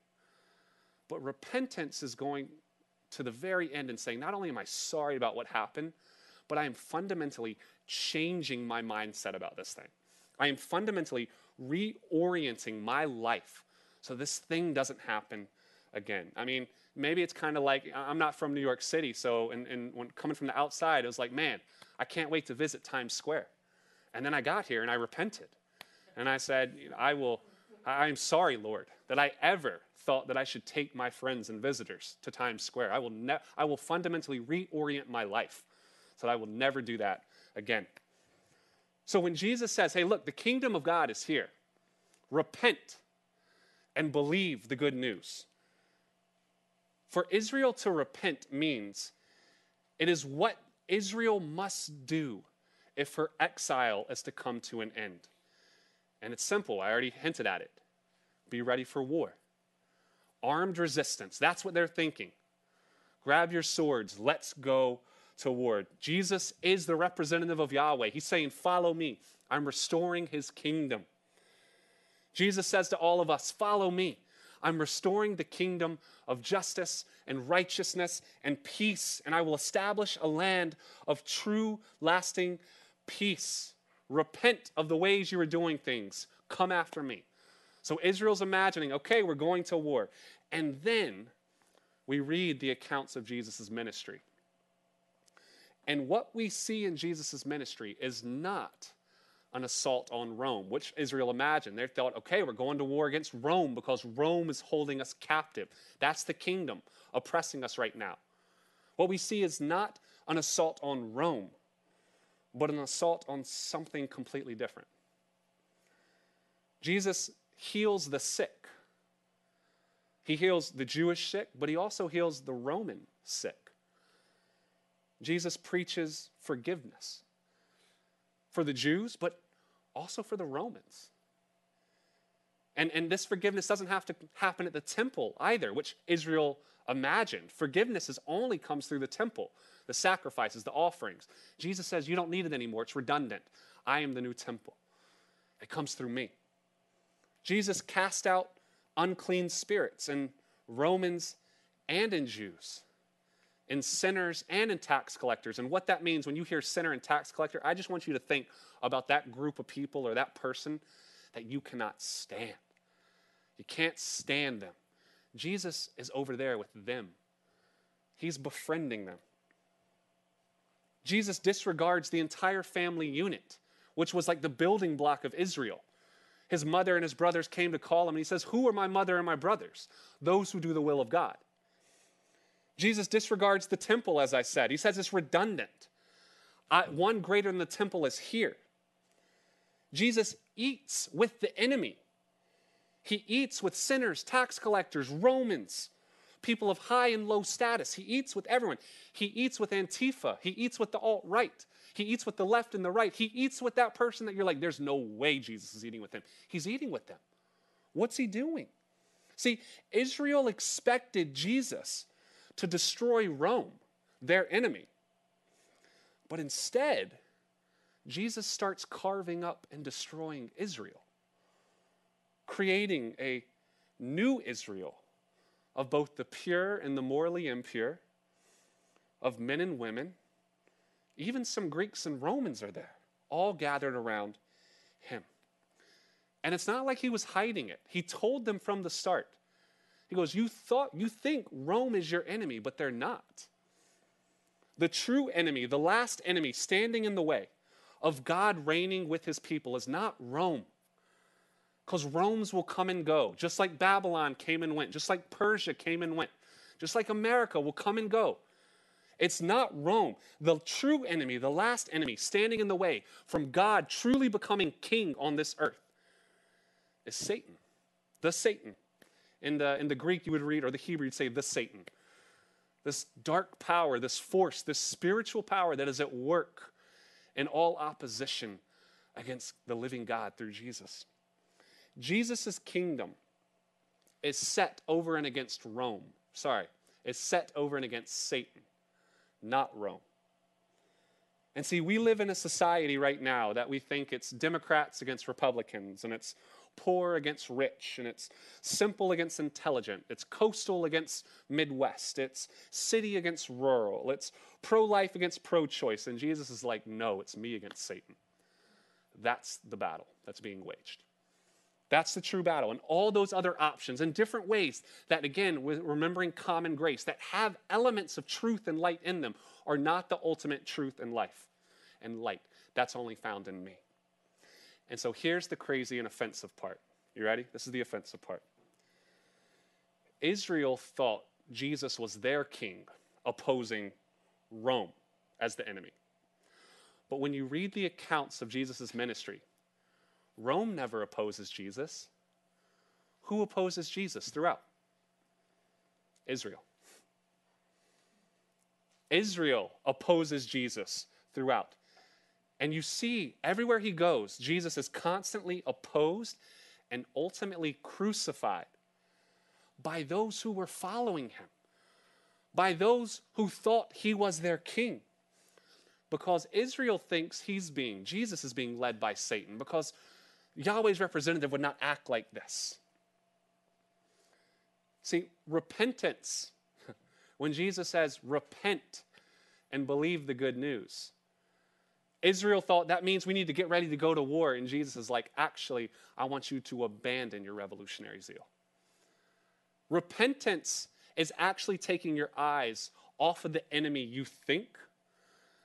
But 1.10 1.22
repentance 1.22 2.03
is 2.03 2.15
going 2.15 2.48
to 3.12 3.24
the 3.24 3.32
very 3.32 3.74
end 3.74 3.90
and 3.90 4.00
saying, 4.00 4.20
not 4.20 4.34
only 4.34 4.50
am 4.50 4.58
I 4.58 4.64
sorry 4.66 5.16
about 5.16 5.36
what 5.36 5.48
happened, 5.48 5.94
but 6.48 6.58
I 6.58 6.66
am 6.66 6.74
fundamentally 6.74 7.58
changing 7.86 8.66
my 8.68 8.82
mindset 8.82 9.36
about 9.36 9.56
this 9.56 9.74
thing. 9.74 9.88
I 10.40 10.48
am 10.48 10.56
fundamentally 10.56 11.30
reorienting 11.62 12.82
my 12.82 13.06
life 13.06 13.64
so 14.02 14.16
this 14.16 14.40
thing 14.40 14.74
doesn't 14.74 15.00
happen 15.02 15.48
again. 15.94 16.28
I 16.36 16.46
mean, 16.46 16.68
maybe 16.96 17.24
it's 17.24 17.34
kind 17.34 17.58
of 17.58 17.64
like 17.64 17.92
I'm 17.94 18.18
not 18.18 18.36
from 18.36 18.54
New 18.54 18.62
York 18.62 18.82
City, 18.82 19.12
so 19.14 19.52
and, 19.52 19.68
and 19.68 19.94
when 19.94 20.10
coming 20.12 20.36
from 20.36 20.48
the 20.48 20.58
outside, 20.58 21.04
it 21.04 21.08
was 21.08 21.20
like, 21.20 21.32
man, 21.32 21.60
I 22.00 22.06
can't 22.06 22.30
wait 22.30 22.46
to 22.46 22.54
visit 22.54 22.84
Times 22.84 23.14
Square. 23.14 23.48
And 24.14 24.26
then 24.26 24.34
I 24.34 24.42
got 24.42 24.66
here 24.68 24.82
and 24.82 24.90
I 24.90 24.94
repented. 24.94 25.48
And 26.16 26.28
I 26.28 26.38
said, 26.38 26.76
I 26.98 27.14
will, 27.14 27.42
I'm 27.88 28.17
sorry, 28.17 28.58
Lord, 28.58 28.88
that 29.08 29.17
I 29.17 29.32
ever 29.41 29.82
thought 30.06 30.27
that 30.27 30.38
I 30.38 30.44
should 30.44 30.65
take 30.65 30.94
my 30.94 31.10
friends 31.10 31.50
and 31.50 31.62
visitors 31.62 32.17
to 32.22 32.32
Times 32.32 32.63
Square. 32.63 32.91
I 32.91 33.00
will, 33.00 33.10
ne- 33.10 33.39
I 33.58 33.63
will 33.63 33.77
fundamentally 33.77 34.39
reorient 34.41 35.08
my 35.08 35.24
life 35.24 35.63
so 36.17 36.27
that 36.27 36.34
I 36.34 36.36
will 36.36 36.48
never 36.48 36.82
do 36.82 36.98
that 36.98 37.24
again. 37.56 37.86
So 39.06 39.22
when 39.22 39.36
Jesus 39.36 39.72
says, 39.72 39.94
hey, 39.94 40.03
look, 40.03 40.25
the 40.25 40.32
kingdom 40.34 40.75
of 40.75 40.84
God 40.84 41.10
is 41.10 41.24
here, 41.24 41.48
repent 42.29 42.98
and 43.96 44.12
believe 44.12 44.67
the 44.67 44.75
good 44.75 44.94
news. 44.94 45.46
For 47.10 47.25
Israel 47.32 47.72
to 47.74 47.91
repent 47.91 48.51
means 48.51 49.13
it 49.98 50.10
is 50.10 50.25
what 50.25 50.58
Israel 50.89 51.39
must 51.39 52.06
do 52.06 52.44
if 52.98 53.15
her 53.15 53.29
exile 53.39 54.06
is 54.10 54.22
to 54.24 54.32
come 54.32 54.60
to 54.62 54.82
an 54.82 54.91
end. 54.96 55.20
And 56.22 56.34
it's 56.34 56.44
simple, 56.44 56.82
I 56.82 56.91
already 56.91 57.12
hinted 57.12 57.48
at 57.48 57.62
it. 57.62 57.72
Be 58.50 58.62
ready 58.62 58.84
for 58.84 59.04
war. 59.04 59.36
Armed 60.44 60.77
resistance, 60.77 61.38
that's 61.38 61.66
what 61.66 61.74
they're 61.74 61.88
thinking. 61.88 62.32
Grab 63.24 63.51
your 63.51 63.63
swords, 63.63 64.20
let's 64.20 64.54
go 64.54 65.01
to 65.39 65.51
war. 65.51 65.84
Jesus 66.00 66.54
is 66.62 66.86
the 66.86 66.96
representative 66.96 67.60
of 67.60 67.72
Yahweh. 67.72 68.10
He's 68.10 68.25
saying, 68.25 68.51
Follow 68.51 68.94
me. 68.94 69.20
I'm 69.50 69.66
restoring 69.66 70.27
his 70.27 70.51
kingdom. 70.51 71.04
Jesus 72.34 72.68
says 72.68 72.89
to 72.89 72.96
all 72.98 73.22
of 73.22 73.30
us, 73.30 73.51
Follow 73.51 73.92
me. 73.92 74.20
I'm 74.62 74.80
restoring 74.80 75.36
the 75.36 75.44
kingdom 75.44 76.00
of 76.27 76.42
justice 76.42 77.06
and 77.27 77.48
righteousness 77.48 78.22
and 78.44 78.63
peace, 78.63 79.22
and 79.25 79.36
I 79.36 79.42
will 79.42 79.56
establish 79.56 80.18
a 80.22 80.27
land 80.27 80.75
of 81.08 81.24
true, 81.24 81.80
lasting 82.01 82.60
peace. 83.06 83.74
Repent 84.10 84.72
of 84.77 84.88
the 84.88 84.98
ways 84.98 85.32
you 85.32 85.39
are 85.39 85.46
doing 85.46 85.77
things. 85.77 86.27
Come 86.50 86.72
after 86.72 87.04
me. 87.04 87.24
So 87.88 87.98
Israel's 88.03 88.41
imagining, 88.41 88.91
okay, 88.91 89.24
we're 89.24 89.34
going 89.34 89.63
to 89.63 89.77
war. 89.77 90.10
And 90.51 90.77
then 90.84 91.27
we 92.06 92.20
read 92.20 92.60
the 92.60 92.72
accounts 92.72 93.15
of 93.15 93.24
Jesus' 93.24 93.72
ministry. 93.72 94.20
And 95.88 96.10
what 96.10 96.36
we 96.36 96.50
see 96.50 96.84
in 96.84 96.98
Jesus' 96.98 97.46
ministry 97.46 97.96
is 98.01 98.25
not 98.25 98.91
an 99.53 99.63
assault 99.63 100.10
on 100.12 100.36
Rome, 100.36 100.70
which 100.70 100.94
Israel 100.98 101.29
imagined. 101.29 101.77
They 101.77 101.88
thought, 101.88 102.17
okay, 102.17 102.44
we're 102.44 102.51
going 102.51 102.77
to 102.77 102.84
war 102.84 103.08
against 103.08 103.32
Rome 103.36 103.74
because 103.74 104.03
Rome 104.03 104.50
is 104.50 104.60
holding 104.60 105.00
us 105.00 105.15
captive. 105.22 105.70
That's 106.01 106.25
the 106.25 106.34
kingdom 106.34 106.82
oppressing 107.13 107.63
us 107.63 107.77
right 107.77 107.96
now. 107.96 108.17
What 108.98 109.08
we 109.08 109.17
see 109.17 109.44
is 109.44 109.62
not 109.62 109.98
an 110.27 110.38
assault 110.38 110.77
on 110.84 111.13
Rome, 111.13 111.51
but 112.53 112.70
an 112.70 112.79
assault 112.79 113.24
on 113.29 113.46
something 113.46 114.10
completely 114.10 114.56
different. 114.56 114.89
Jesus 116.82 117.32
heals 117.58 118.10
the 118.10 118.20
sick. 118.20 118.68
He 120.24 120.36
heals 120.36 120.72
the 120.72 120.86
Jewish 120.86 121.30
sick, 121.30 121.50
but 121.58 121.68
he 121.68 121.76
also 121.76 122.08
heals 122.08 122.42
the 122.42 122.54
Roman 122.54 123.02
sick. 123.24 123.72
Jesus 125.22 125.58
preaches 125.58 126.30
forgiveness 126.40 127.24
for 128.50 128.64
the 128.64 128.74
Jews, 128.74 129.16
but 129.16 129.42
also 129.96 130.22
for 130.22 130.38
the 130.38 130.46
Romans. 130.46 131.10
And, 132.76 132.92
and 132.92 133.10
this 133.10 133.26
forgiveness 133.26 133.66
doesn't 133.66 133.88
have 133.88 134.06
to 134.06 134.16
happen 134.34 134.68
at 134.68 134.74
the 134.74 134.82
temple 134.82 135.36
either, 135.40 135.74
which 135.74 135.98
Israel 136.06 136.60
imagined. 136.88 137.52
Forgiveness 137.52 138.08
is 138.08 138.20
only 138.28 138.60
comes 138.60 138.86
through 138.86 139.00
the 139.00 139.08
temple, 139.08 139.52
the 139.88 139.94
sacrifices, 139.94 140.64
the 140.64 140.72
offerings. 140.72 141.28
Jesus 141.58 141.88
says, 141.88 142.08
You 142.08 142.16
don't 142.16 142.30
need 142.30 142.46
it 142.46 142.54
anymore. 142.54 142.84
It's 142.84 142.96
redundant. 142.96 143.42
I 143.88 144.02
am 144.02 144.14
the 144.14 144.22
new 144.22 144.34
temple. 144.34 144.76
It 145.62 145.70
comes 145.70 145.96
through 145.96 146.10
me. 146.10 146.30
Jesus 147.48 147.82
cast 147.82 148.27
out 148.27 148.50
unclean 148.98 149.48
spirits 149.48 150.10
in 150.10 150.30
Romans 150.68 151.38
and 151.88 152.13
in 152.13 152.27
Jews 152.27 152.82
in 153.70 153.82
sinners 153.82 154.44
and 154.50 154.72
in 154.72 154.77
tax 154.77 155.18
collectors. 155.18 155.60
And 155.60 155.70
what 155.70 155.88
that 155.88 156.04
means 156.04 156.25
when 156.25 156.36
you 156.36 156.44
hear 156.44 156.62
sinner 156.62 156.94
and 156.94 157.04
tax 157.04 157.32
collector, 157.32 157.62
I 157.63 157.74
just 157.74 157.89
want 157.89 158.08
you 158.08 158.13
to 158.13 158.20
think 158.20 158.48
about 158.82 159.08
that 159.10 159.32
group 159.32 159.60
of 159.60 159.68
people 159.68 160.08
or 160.08 160.13
that 160.13 160.36
person 160.36 160.80
that 161.34 161.46
you 161.46 161.60
cannot 161.60 162.01
stand. 162.01 162.54
You 163.58 163.66
can't 163.66 163.98
stand 163.98 164.62
them. 164.62 164.74
Jesus 165.36 165.89
is 165.98 166.10
over 166.16 166.36
there 166.36 166.58
with 166.58 166.70
them, 166.74 167.10
he's 168.18 168.38
befriending 168.38 169.06
them. 169.06 169.18
Jesus 171.04 171.39
disregards 171.39 172.10
the 172.10 172.20
entire 172.20 172.63
family 172.63 173.08
unit, 173.08 173.58
which 173.96 174.13
was 174.13 174.27
like 174.27 174.42
the 174.42 174.50
building 174.50 174.98
block 174.98 175.24
of 175.24 175.34
Israel. 175.36 175.82
His 176.48 176.66
mother 176.66 176.96
and 176.96 177.04
his 177.04 177.13
brothers 177.13 177.48
came 177.48 177.72
to 177.74 177.80
call 177.80 178.04
him, 178.04 178.16
and 178.16 178.20
he 178.20 178.24
says, 178.24 178.44
Who 178.44 178.68
are 178.68 178.74
my 178.74 178.88
mother 178.88 179.18
and 179.18 179.25
my 179.25 179.36
brothers? 179.36 179.89
Those 180.22 180.51
who 180.51 180.60
do 180.60 180.74
the 180.74 180.82
will 180.82 181.01
of 181.01 181.10
God. 181.10 181.36
Jesus 182.77 183.08
disregards 183.08 183.68
the 183.68 183.77
temple, 183.77 184.22
as 184.22 184.34
I 184.34 184.44
said. 184.44 184.72
He 184.72 184.77
says 184.77 184.98
it's 184.98 185.12
redundant. 185.12 185.89
Uh, 186.70 186.84
one 186.84 187.22
greater 187.22 187.50
than 187.50 187.58
the 187.58 187.66
temple 187.66 188.06
is 188.06 188.18
here. 188.18 188.56
Jesus 189.94 190.36
eats 190.56 191.10
with 191.13 191.39
the 191.39 191.58
enemy. 191.58 191.98
He 193.04 193.24
eats 193.27 193.63
with 193.63 193.75
sinners, 193.75 194.24
tax 194.24 194.60
collectors, 194.60 195.10
Romans, 195.10 195.89
people 196.42 196.70
of 196.70 196.77
high 196.77 197.08
and 197.10 197.27
low 197.27 197.42
status. 197.42 197.94
He 197.94 198.04
eats 198.04 198.36
with 198.36 198.46
everyone. 198.48 198.77
He 199.12 199.25
eats 199.25 199.60
with 199.60 199.72
Antifa. 199.72 200.38
He 200.42 200.51
eats 200.51 200.77
with 200.77 200.92
the 200.92 201.00
alt 201.00 201.24
right. 201.25 201.66
He 201.98 202.04
eats 202.04 202.27
with 202.27 202.38
the 202.38 202.46
left 202.46 202.75
and 202.75 202.86
the 202.86 202.92
right. 202.92 203.12
He 203.12 203.25
eats 203.25 203.60
with 203.60 203.74
that 203.75 203.96
person 203.96 204.27
that 204.27 204.36
you're 204.36 204.46
like, 204.46 204.60
there's 204.60 204.80
no 204.80 204.96
way 204.98 205.39
Jesus 205.39 205.74
is 205.74 205.84
eating 205.84 206.00
with 206.00 206.13
him. 206.13 206.22
He's 206.48 206.68
eating 206.68 206.92
with 206.92 207.08
them. 207.08 207.18
What's 207.94 208.16
he 208.16 208.27
doing? 208.27 208.68
See, 209.36 209.62
Israel 209.92 210.48
expected 210.48 211.34
Jesus 211.34 212.06
to 212.58 212.68
destroy 212.68 213.27
Rome, 213.27 213.72
their 214.22 214.51
enemy. 214.54 214.86
But 216.30 216.39
instead, 216.39 217.13
Jesus 218.06 218.46
starts 218.46 218.86
carving 218.86 219.44
up 219.44 219.66
and 219.72 219.84
destroying 219.84 220.51
Israel, 220.56 221.01
creating 222.46 223.16
a 223.20 223.44
new 224.00 224.39
Israel 224.46 224.98
of 225.75 225.89
both 225.89 226.16
the 226.16 226.25
pure 226.25 226.77
and 226.77 226.96
the 226.96 227.01
morally 227.01 227.48
impure, 227.48 228.00
of 229.20 229.39
men 229.39 229.62
and 229.62 229.80
women. 229.80 230.13
Even 231.17 231.43
some 231.43 231.69
Greeks 231.69 232.05
and 232.05 232.21
Romans 232.21 232.62
are 232.62 232.71
there, 232.71 232.91
all 233.29 233.53
gathered 233.53 233.95
around 233.95 234.38
him. 235.00 235.24
And 236.43 236.53
it's 236.53 236.67
not 236.67 236.86
like 236.86 237.00
he 237.00 237.09
was 237.09 237.24
hiding 237.24 237.69
it. 237.69 237.79
He 237.88 238.01
told 238.01 238.45
them 238.45 238.59
from 238.59 238.83
the 238.83 238.89
start 238.89 239.27
he 240.07 240.15
goes, 240.15 240.33
You 240.33 240.47
thought 240.47 240.91
you 240.93 241.09
think 241.09 241.47
Rome 241.51 241.93
is 241.93 242.12
your 242.12 242.25
enemy, 242.27 242.59
but 242.59 242.77
they're 242.77 242.91
not. 242.91 243.47
The 244.77 244.88
true 244.88 245.27
enemy, 245.29 245.65
the 245.65 245.79
last 245.79 246.21
enemy 246.24 246.53
standing 246.53 247.05
in 247.05 247.15
the 247.15 247.21
way 247.21 247.47
of 248.01 248.24
God 248.24 248.65
reigning 248.65 249.09
with 249.09 249.25
his 249.25 249.39
people 249.39 249.75
is 249.75 249.88
not 249.88 250.15
Rome. 250.19 250.63
Because 251.86 252.05
Rome's 252.05 252.53
will 252.53 252.63
come 252.63 252.89
and 252.89 253.05
go, 253.05 253.33
just 253.38 253.59
like 253.59 253.79
Babylon 253.79 254.36
came 254.36 254.62
and 254.62 254.75
went, 254.75 254.91
just 254.91 255.09
like 255.09 255.29
Persia 255.29 255.74
came 255.74 256.03
and 256.03 256.15
went, 256.15 256.29
just 256.79 256.95
like 256.95 257.09
America 257.09 257.59
will 257.59 257.74
come 257.74 257.97
and 257.97 258.09
go. 258.09 258.38
It's 259.19 259.41
not 259.41 259.71
Rome. 259.83 260.15
The 260.39 260.59
true 260.59 261.03
enemy, 261.03 261.38
the 261.38 261.50
last 261.50 261.89
enemy 261.91 262.15
standing 262.15 262.59
in 262.59 262.67
the 262.67 262.75
way 262.75 263.03
from 263.25 263.51
God 263.51 263.89
truly 263.89 264.27
becoming 264.27 264.74
king 264.81 265.15
on 265.17 265.36
this 265.36 265.55
earth 265.59 265.81
is 267.05 267.15
Satan, 267.15 267.55
the 268.21 268.31
Satan. 268.31 268.75
In 269.41 269.59
the, 269.59 269.79
in 269.79 269.88
the 269.88 269.95
Greek, 269.95 270.25
you 270.25 270.31
would 270.31 270.41
read, 270.41 270.63
or 270.63 270.71
the 270.71 270.79
Hebrew, 270.79 271.05
you'd 271.05 271.13
say, 271.13 271.27
the 271.29 271.43
Satan. 271.43 271.81
This 272.83 273.05
dark 273.24 273.59
power, 273.59 274.00
this 274.00 274.17
force, 274.17 274.63
this 274.63 274.79
spiritual 274.79 275.43
power 275.43 275.75
that 275.75 275.88
is 275.88 276.00
at 276.00 276.13
work 276.13 276.74
in 277.36 277.47
all 277.47 277.75
opposition 277.77 278.59
against 279.15 279.53
the 279.67 279.75
living 279.75 280.05
God 280.05 280.33
through 280.38 280.51
Jesus. 280.51 281.05
Jesus' 282.00 282.59
kingdom 282.59 283.12
is 284.24 284.38
set 284.38 284.81
over 284.88 285.17
and 285.17 285.25
against 285.25 285.62
Rome. 285.65 286.03
Sorry, 286.33 286.65
is 287.03 287.17
set 287.17 287.51
over 287.55 287.75
and 287.75 287.86
against 287.86 288.27
Satan, 288.27 288.62
not 289.41 289.70
Rome. 289.77 290.00
And 291.56 291.65
see, 291.65 291.82
we 291.82 291.98
live 291.98 292.20
in 292.20 292.29
a 292.29 292.36
society 292.36 292.98
right 292.98 293.22
now 293.22 293.53
that 293.53 293.67
we 293.67 293.79
think 293.79 294.13
it's 294.13 294.29
Democrats 294.29 295.01
against 295.01 295.27
Republicans 295.27 296.03
and 296.03 296.13
it's 296.13 296.36
poor 296.77 297.15
against 297.15 297.50
rich, 297.50 297.96
and 297.98 298.08
it's 298.08 298.29
simple 298.62 299.12
against 299.12 299.39
intelligent, 299.39 300.06
it's 300.10 300.24
coastal 300.24 300.86
against 300.86 301.25
Midwest, 301.50 302.20
it's 302.20 302.48
city 302.70 303.17
against 303.17 303.50
rural, 303.50 304.12
it's 304.12 304.32
pro 304.62 304.86
life 304.86 305.15
against 305.15 305.44
pro 305.44 305.65
choice. 305.65 306.08
And 306.08 306.17
Jesus 306.17 306.50
is 306.50 306.63
like, 306.63 306.88
no, 306.88 307.20
it's 307.20 307.36
me 307.36 307.56
against 307.56 307.86
Satan. 307.86 308.15
That's 309.20 309.60
the 309.67 309.75
battle 309.75 310.08
that's 310.25 310.39
being 310.39 310.63
waged. 310.63 311.03
That's 311.89 312.13
the 312.13 312.22
true 312.22 312.44
battle. 312.44 312.72
And 312.72 312.79
all 312.88 313.12
those 313.12 313.32
other 313.32 313.60
options 313.62 314.01
in 314.01 314.12
different 314.12 314.48
ways 314.48 314.84
that, 315.08 315.24
again, 315.24 315.63
with 315.63 315.79
remembering 315.79 316.34
common 316.34 316.75
grace, 316.75 317.03
that 317.06 317.17
have 317.32 317.58
elements 317.70 318.17
of 318.17 318.27
truth 318.27 318.67
and 318.67 318.79
light 318.79 319.00
in 319.03 319.22
them, 319.22 319.36
are 319.65 319.77
not 319.77 320.10
the 320.10 320.20
ultimate 320.24 320.65
truth 320.65 321.00
and 321.00 321.13
life 321.13 321.48
and 322.01 322.22
light. 322.22 322.41
That's 322.74 322.96
only 322.96 323.15
found 323.15 323.48
in 323.48 323.63
me. 323.63 323.77
And 324.89 325.00
so 325.00 325.12
here's 325.12 325.48
the 325.48 325.56
crazy 325.56 325.98
and 325.98 326.08
offensive 326.08 326.56
part. 326.58 326.79
You 327.15 327.25
ready? 327.25 327.46
This 327.53 327.67
is 327.67 327.74
the 327.74 327.82
offensive 327.82 328.22
part. 328.22 328.44
Israel 330.22 330.77
thought 330.77 331.24
Jesus 331.51 332.00
was 332.00 332.15
their 332.15 332.44
king, 332.44 332.79
opposing 333.25 333.91
Rome 334.51 334.89
as 335.39 335.56
the 335.56 335.67
enemy. 335.67 335.91
But 337.10 337.20
when 337.20 337.34
you 337.34 337.46
read 337.46 337.74
the 337.74 337.86
accounts 337.86 338.41
of 338.41 338.50
Jesus' 338.50 338.94
ministry, 338.94 339.41
Rome 340.38 340.75
never 340.75 341.01
opposes 341.01 341.50
Jesus. 341.50 342.08
Who 343.24 343.41
opposes 343.41 343.89
Jesus 343.89 344.29
throughout? 344.29 344.62
Israel. 346.25 346.63
Israel 349.10 349.72
opposes 349.86 350.46
Jesus 350.46 351.08
throughout. 351.34 351.75
And 352.60 352.74
you 352.74 352.82
see, 352.82 353.36
everywhere 353.44 353.79
he 353.79 353.91
goes, 353.91 354.38
Jesus 354.38 354.77
is 354.77 354.89
constantly 354.89 355.63
opposed 355.65 356.38
and 356.89 357.06
ultimately 357.15 357.77
crucified 357.84 358.65
by 359.82 360.03
those 360.03 360.41
who 360.41 360.51
were 360.51 360.67
following 360.67 361.29
him, 361.29 361.48
by 362.56 362.74
those 362.74 363.22
who 363.34 363.48
thought 363.48 363.94
he 363.94 364.13
was 364.13 364.39
their 364.39 364.58
king. 364.58 365.01
Because 366.10 366.48
Israel 366.51 366.98
thinks 366.98 367.41
he's 367.41 367.70
being, 367.70 368.06
Jesus 368.06 368.44
is 368.44 368.53
being 368.53 368.79
led 368.79 369.00
by 369.00 369.13
Satan, 369.13 369.58
because 369.58 369.94
Yahweh's 370.58 371.00
representative 371.00 371.52
would 371.52 371.62
not 371.62 371.78
act 371.82 372.10
like 372.10 372.30
this. 372.32 372.76
See, 375.04 375.28
repentance, 375.48 376.52
when 377.38 377.54
Jesus 377.54 377.88
says, 377.88 378.20
repent 378.24 379.04
and 379.72 379.88
believe 379.88 380.28
the 380.28 380.34
good 380.34 380.58
news, 380.58 381.12
Israel 382.22 382.62
thought 382.62 382.88
that 382.88 383.04
means 383.04 383.26
we 383.26 383.34
need 383.34 383.48
to 383.48 383.54
get 383.54 383.70
ready 383.70 383.88
to 383.88 383.98
go 383.98 384.14
to 384.14 384.22
war. 384.22 384.56
And 384.56 384.68
Jesus 384.68 384.96
is 384.96 385.10
like, 385.10 385.32
actually, 385.38 385.90
I 386.18 386.26
want 386.26 386.50
you 386.52 386.60
to 386.62 386.84
abandon 386.86 387.44
your 387.44 387.54
revolutionary 387.54 388.22
zeal. 388.22 388.48
Repentance 389.90 390.88
is 391.16 391.32
actually 391.38 391.78
taking 391.78 392.16
your 392.16 392.32
eyes 392.36 392.90
off 393.18 393.46
of 393.46 393.54
the 393.54 393.74
enemy 393.74 394.02
you 394.02 394.26
think 394.26 394.78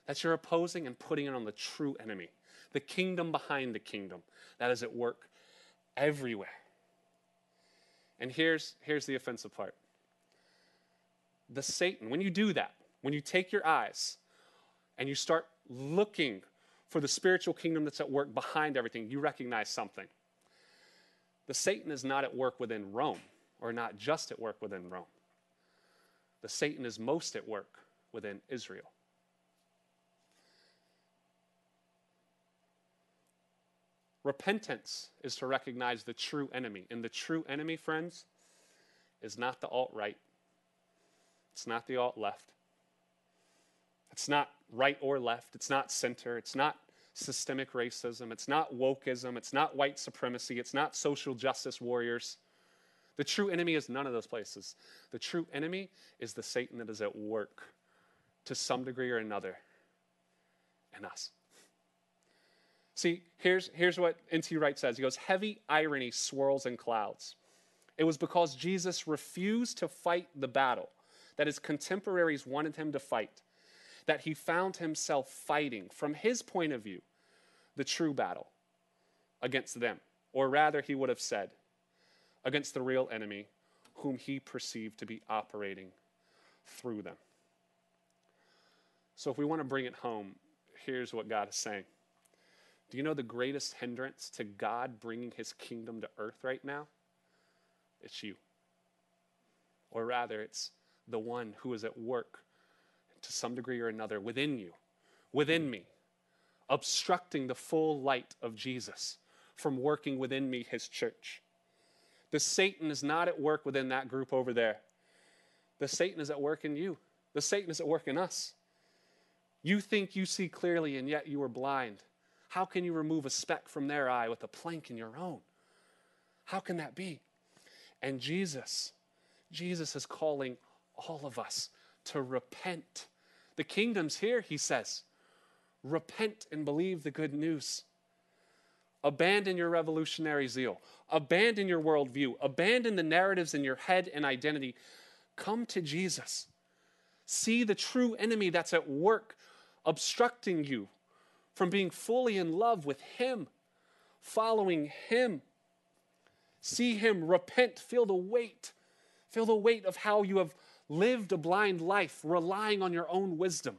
that 0.06 0.22
you're 0.22 0.32
opposing 0.32 0.86
and 0.86 0.98
putting 0.98 1.26
it 1.26 1.34
on 1.34 1.44
the 1.44 1.52
true 1.52 1.96
enemy, 2.00 2.28
the 2.72 2.80
kingdom 2.80 3.32
behind 3.32 3.74
the 3.74 3.78
kingdom 3.78 4.22
that 4.58 4.70
is 4.70 4.82
at 4.82 4.94
work 4.94 5.28
everywhere. 5.96 6.48
And 8.18 8.30
here's, 8.30 8.74
here's 8.80 9.06
the 9.06 9.14
offensive 9.14 9.54
part 9.54 9.74
the 11.50 11.62
Satan, 11.62 12.08
when 12.08 12.20
you 12.20 12.30
do 12.30 12.52
that, 12.54 12.72
when 13.02 13.12
you 13.12 13.20
take 13.20 13.52
your 13.52 13.66
eyes 13.66 14.16
and 14.96 15.08
you 15.08 15.14
start 15.14 15.46
looking 15.68 16.40
for 16.88 17.00
the 17.00 17.08
spiritual 17.08 17.54
kingdom 17.54 17.84
that's 17.84 18.00
at 18.00 18.10
work 18.10 18.32
behind 18.32 18.76
everything, 18.76 19.10
you 19.10 19.20
recognize 19.20 19.68
something. 19.68 20.06
The 21.46 21.54
Satan 21.54 21.90
is 21.90 22.04
not 22.04 22.24
at 22.24 22.34
work 22.34 22.60
within 22.60 22.92
Rome, 22.92 23.18
or 23.60 23.72
not 23.72 23.96
just 23.96 24.30
at 24.30 24.38
work 24.38 24.56
within 24.60 24.88
Rome. 24.88 25.04
The 26.42 26.48
Satan 26.48 26.86
is 26.86 26.98
most 26.98 27.36
at 27.36 27.46
work 27.46 27.80
within 28.12 28.40
Israel. 28.48 28.91
Repentance 34.24 35.08
is 35.24 35.34
to 35.36 35.46
recognize 35.46 36.04
the 36.04 36.12
true 36.12 36.48
enemy. 36.54 36.86
And 36.90 37.02
the 37.02 37.08
true 37.08 37.44
enemy, 37.48 37.76
friends, 37.76 38.24
is 39.20 39.38
not 39.38 39.60
the 39.60 39.68
alt 39.68 39.90
right, 39.92 40.16
it's 41.52 41.66
not 41.66 41.86
the 41.86 41.96
alt 41.96 42.18
left, 42.18 42.52
it's 44.10 44.28
not 44.28 44.50
right 44.72 44.98
or 45.00 45.18
left, 45.18 45.54
it's 45.54 45.70
not 45.70 45.92
center, 45.92 46.38
it's 46.38 46.54
not 46.54 46.76
systemic 47.14 47.72
racism, 47.72 48.32
it's 48.32 48.48
not 48.48 48.74
wokeism, 48.74 49.36
it's 49.36 49.52
not 49.52 49.76
white 49.76 49.98
supremacy, 49.98 50.58
it's 50.58 50.74
not 50.74 50.96
social 50.96 51.34
justice 51.34 51.80
warriors. 51.80 52.38
The 53.16 53.24
true 53.24 53.50
enemy 53.50 53.74
is 53.74 53.88
none 53.88 54.06
of 54.06 54.14
those 54.14 54.26
places. 54.26 54.74
The 55.10 55.18
true 55.18 55.46
enemy 55.52 55.90
is 56.18 56.32
the 56.32 56.42
Satan 56.42 56.78
that 56.78 56.88
is 56.88 57.02
at 57.02 57.14
work 57.14 57.62
to 58.46 58.54
some 58.54 58.84
degree 58.84 59.10
or 59.10 59.18
another 59.18 59.58
in 60.98 61.04
us. 61.04 61.30
See, 62.94 63.22
here's, 63.38 63.70
here's 63.74 63.98
what 63.98 64.18
N.T. 64.30 64.56
Wright 64.56 64.78
says. 64.78 64.96
He 64.96 65.02
goes, 65.02 65.16
Heavy 65.16 65.60
irony 65.68 66.10
swirls 66.10 66.66
in 66.66 66.76
clouds. 66.76 67.36
It 67.96 68.04
was 68.04 68.16
because 68.16 68.54
Jesus 68.54 69.06
refused 69.06 69.78
to 69.78 69.88
fight 69.88 70.28
the 70.34 70.48
battle 70.48 70.90
that 71.36 71.46
his 71.46 71.58
contemporaries 71.58 72.46
wanted 72.46 72.76
him 72.76 72.92
to 72.92 72.98
fight 72.98 73.42
that 74.06 74.22
he 74.22 74.34
found 74.34 74.76
himself 74.76 75.28
fighting, 75.30 75.88
from 75.92 76.14
his 76.14 76.42
point 76.42 76.72
of 76.72 76.82
view, 76.82 77.00
the 77.76 77.84
true 77.84 78.12
battle 78.12 78.48
against 79.40 79.80
them. 79.80 80.00
Or 80.32 80.48
rather, 80.48 80.80
he 80.80 80.94
would 80.94 81.08
have 81.08 81.20
said, 81.20 81.50
against 82.44 82.74
the 82.74 82.82
real 82.82 83.08
enemy 83.12 83.46
whom 83.96 84.18
he 84.18 84.40
perceived 84.40 84.98
to 84.98 85.06
be 85.06 85.20
operating 85.28 85.88
through 86.66 87.02
them. 87.02 87.16
So, 89.14 89.30
if 89.30 89.38
we 89.38 89.44
want 89.44 89.60
to 89.60 89.64
bring 89.64 89.84
it 89.84 89.94
home, 89.94 90.34
here's 90.84 91.12
what 91.12 91.28
God 91.28 91.48
is 91.50 91.54
saying. 91.54 91.84
Do 92.92 92.98
you 92.98 93.02
know 93.02 93.14
the 93.14 93.22
greatest 93.22 93.72
hindrance 93.80 94.28
to 94.36 94.44
God 94.44 95.00
bringing 95.00 95.32
his 95.34 95.54
kingdom 95.54 96.02
to 96.02 96.10
earth 96.18 96.36
right 96.42 96.62
now? 96.62 96.88
It's 98.02 98.22
you. 98.22 98.34
Or 99.90 100.04
rather, 100.04 100.42
it's 100.42 100.72
the 101.08 101.18
one 101.18 101.54
who 101.60 101.72
is 101.72 101.84
at 101.84 101.96
work 101.96 102.40
to 103.22 103.32
some 103.32 103.54
degree 103.54 103.80
or 103.80 103.88
another 103.88 104.20
within 104.20 104.58
you, 104.58 104.72
within 105.32 105.70
me, 105.70 105.84
obstructing 106.68 107.46
the 107.46 107.54
full 107.54 108.02
light 108.02 108.34
of 108.42 108.54
Jesus 108.54 109.16
from 109.56 109.78
working 109.78 110.18
within 110.18 110.50
me, 110.50 110.66
his 110.70 110.86
church. 110.86 111.40
The 112.30 112.40
Satan 112.40 112.90
is 112.90 113.02
not 113.02 113.26
at 113.26 113.40
work 113.40 113.64
within 113.64 113.88
that 113.88 114.08
group 114.08 114.34
over 114.34 114.52
there. 114.52 114.80
The 115.78 115.88
Satan 115.88 116.20
is 116.20 116.28
at 116.28 116.42
work 116.42 116.62
in 116.66 116.76
you. 116.76 116.98
The 117.32 117.40
Satan 117.40 117.70
is 117.70 117.80
at 117.80 117.88
work 117.88 118.06
in 118.06 118.18
us. 118.18 118.52
You 119.62 119.80
think 119.80 120.14
you 120.14 120.26
see 120.26 120.50
clearly, 120.50 120.98
and 120.98 121.08
yet 121.08 121.26
you 121.26 121.42
are 121.42 121.48
blind. 121.48 122.02
How 122.52 122.66
can 122.66 122.84
you 122.84 122.92
remove 122.92 123.24
a 123.24 123.30
speck 123.30 123.66
from 123.66 123.86
their 123.86 124.10
eye 124.10 124.28
with 124.28 124.44
a 124.44 124.46
plank 124.46 124.90
in 124.90 124.96
your 124.98 125.16
own? 125.16 125.38
How 126.44 126.60
can 126.60 126.76
that 126.76 126.94
be? 126.94 127.22
And 128.02 128.20
Jesus, 128.20 128.92
Jesus 129.50 129.96
is 129.96 130.04
calling 130.04 130.58
all 130.94 131.22
of 131.24 131.38
us 131.38 131.70
to 132.04 132.20
repent 132.20 133.06
the 133.56 133.64
kingdom's 133.64 134.18
here, 134.18 134.42
he 134.42 134.58
says. 134.58 135.04
Repent 135.82 136.44
and 136.52 136.66
believe 136.66 137.02
the 137.02 137.10
good 137.10 137.32
news. 137.32 137.84
Abandon 139.02 139.56
your 139.56 139.70
revolutionary 139.70 140.46
zeal. 140.46 140.82
Abandon 141.08 141.66
your 141.66 141.80
worldview. 141.80 142.34
Abandon 142.38 142.96
the 142.96 143.02
narratives 143.02 143.54
in 143.54 143.64
your 143.64 143.76
head 143.76 144.10
and 144.12 144.26
identity. 144.26 144.74
Come 145.36 145.64
to 145.64 145.80
Jesus. 145.80 146.48
See 147.24 147.64
the 147.64 147.74
true 147.74 148.14
enemy 148.16 148.50
that's 148.50 148.74
at 148.74 148.90
work, 148.90 149.38
obstructing 149.86 150.64
you 150.64 150.88
from 151.54 151.70
being 151.70 151.90
fully 151.90 152.36
in 152.36 152.52
love 152.52 152.86
with 152.86 153.00
Him, 153.00 153.48
following 154.20 154.90
Him. 155.08 155.42
See 156.60 156.96
Him, 156.96 157.24
repent, 157.24 157.78
feel 157.78 158.06
the 158.06 158.14
weight. 158.14 158.72
Feel 159.30 159.46
the 159.46 159.54
weight 159.54 159.86
of 159.86 159.96
how 159.96 160.22
you 160.22 160.38
have 160.38 160.54
lived 160.88 161.32
a 161.32 161.36
blind 161.36 161.80
life, 161.80 162.20
relying 162.22 162.82
on 162.82 162.92
your 162.92 163.08
own 163.10 163.38
wisdom, 163.38 163.78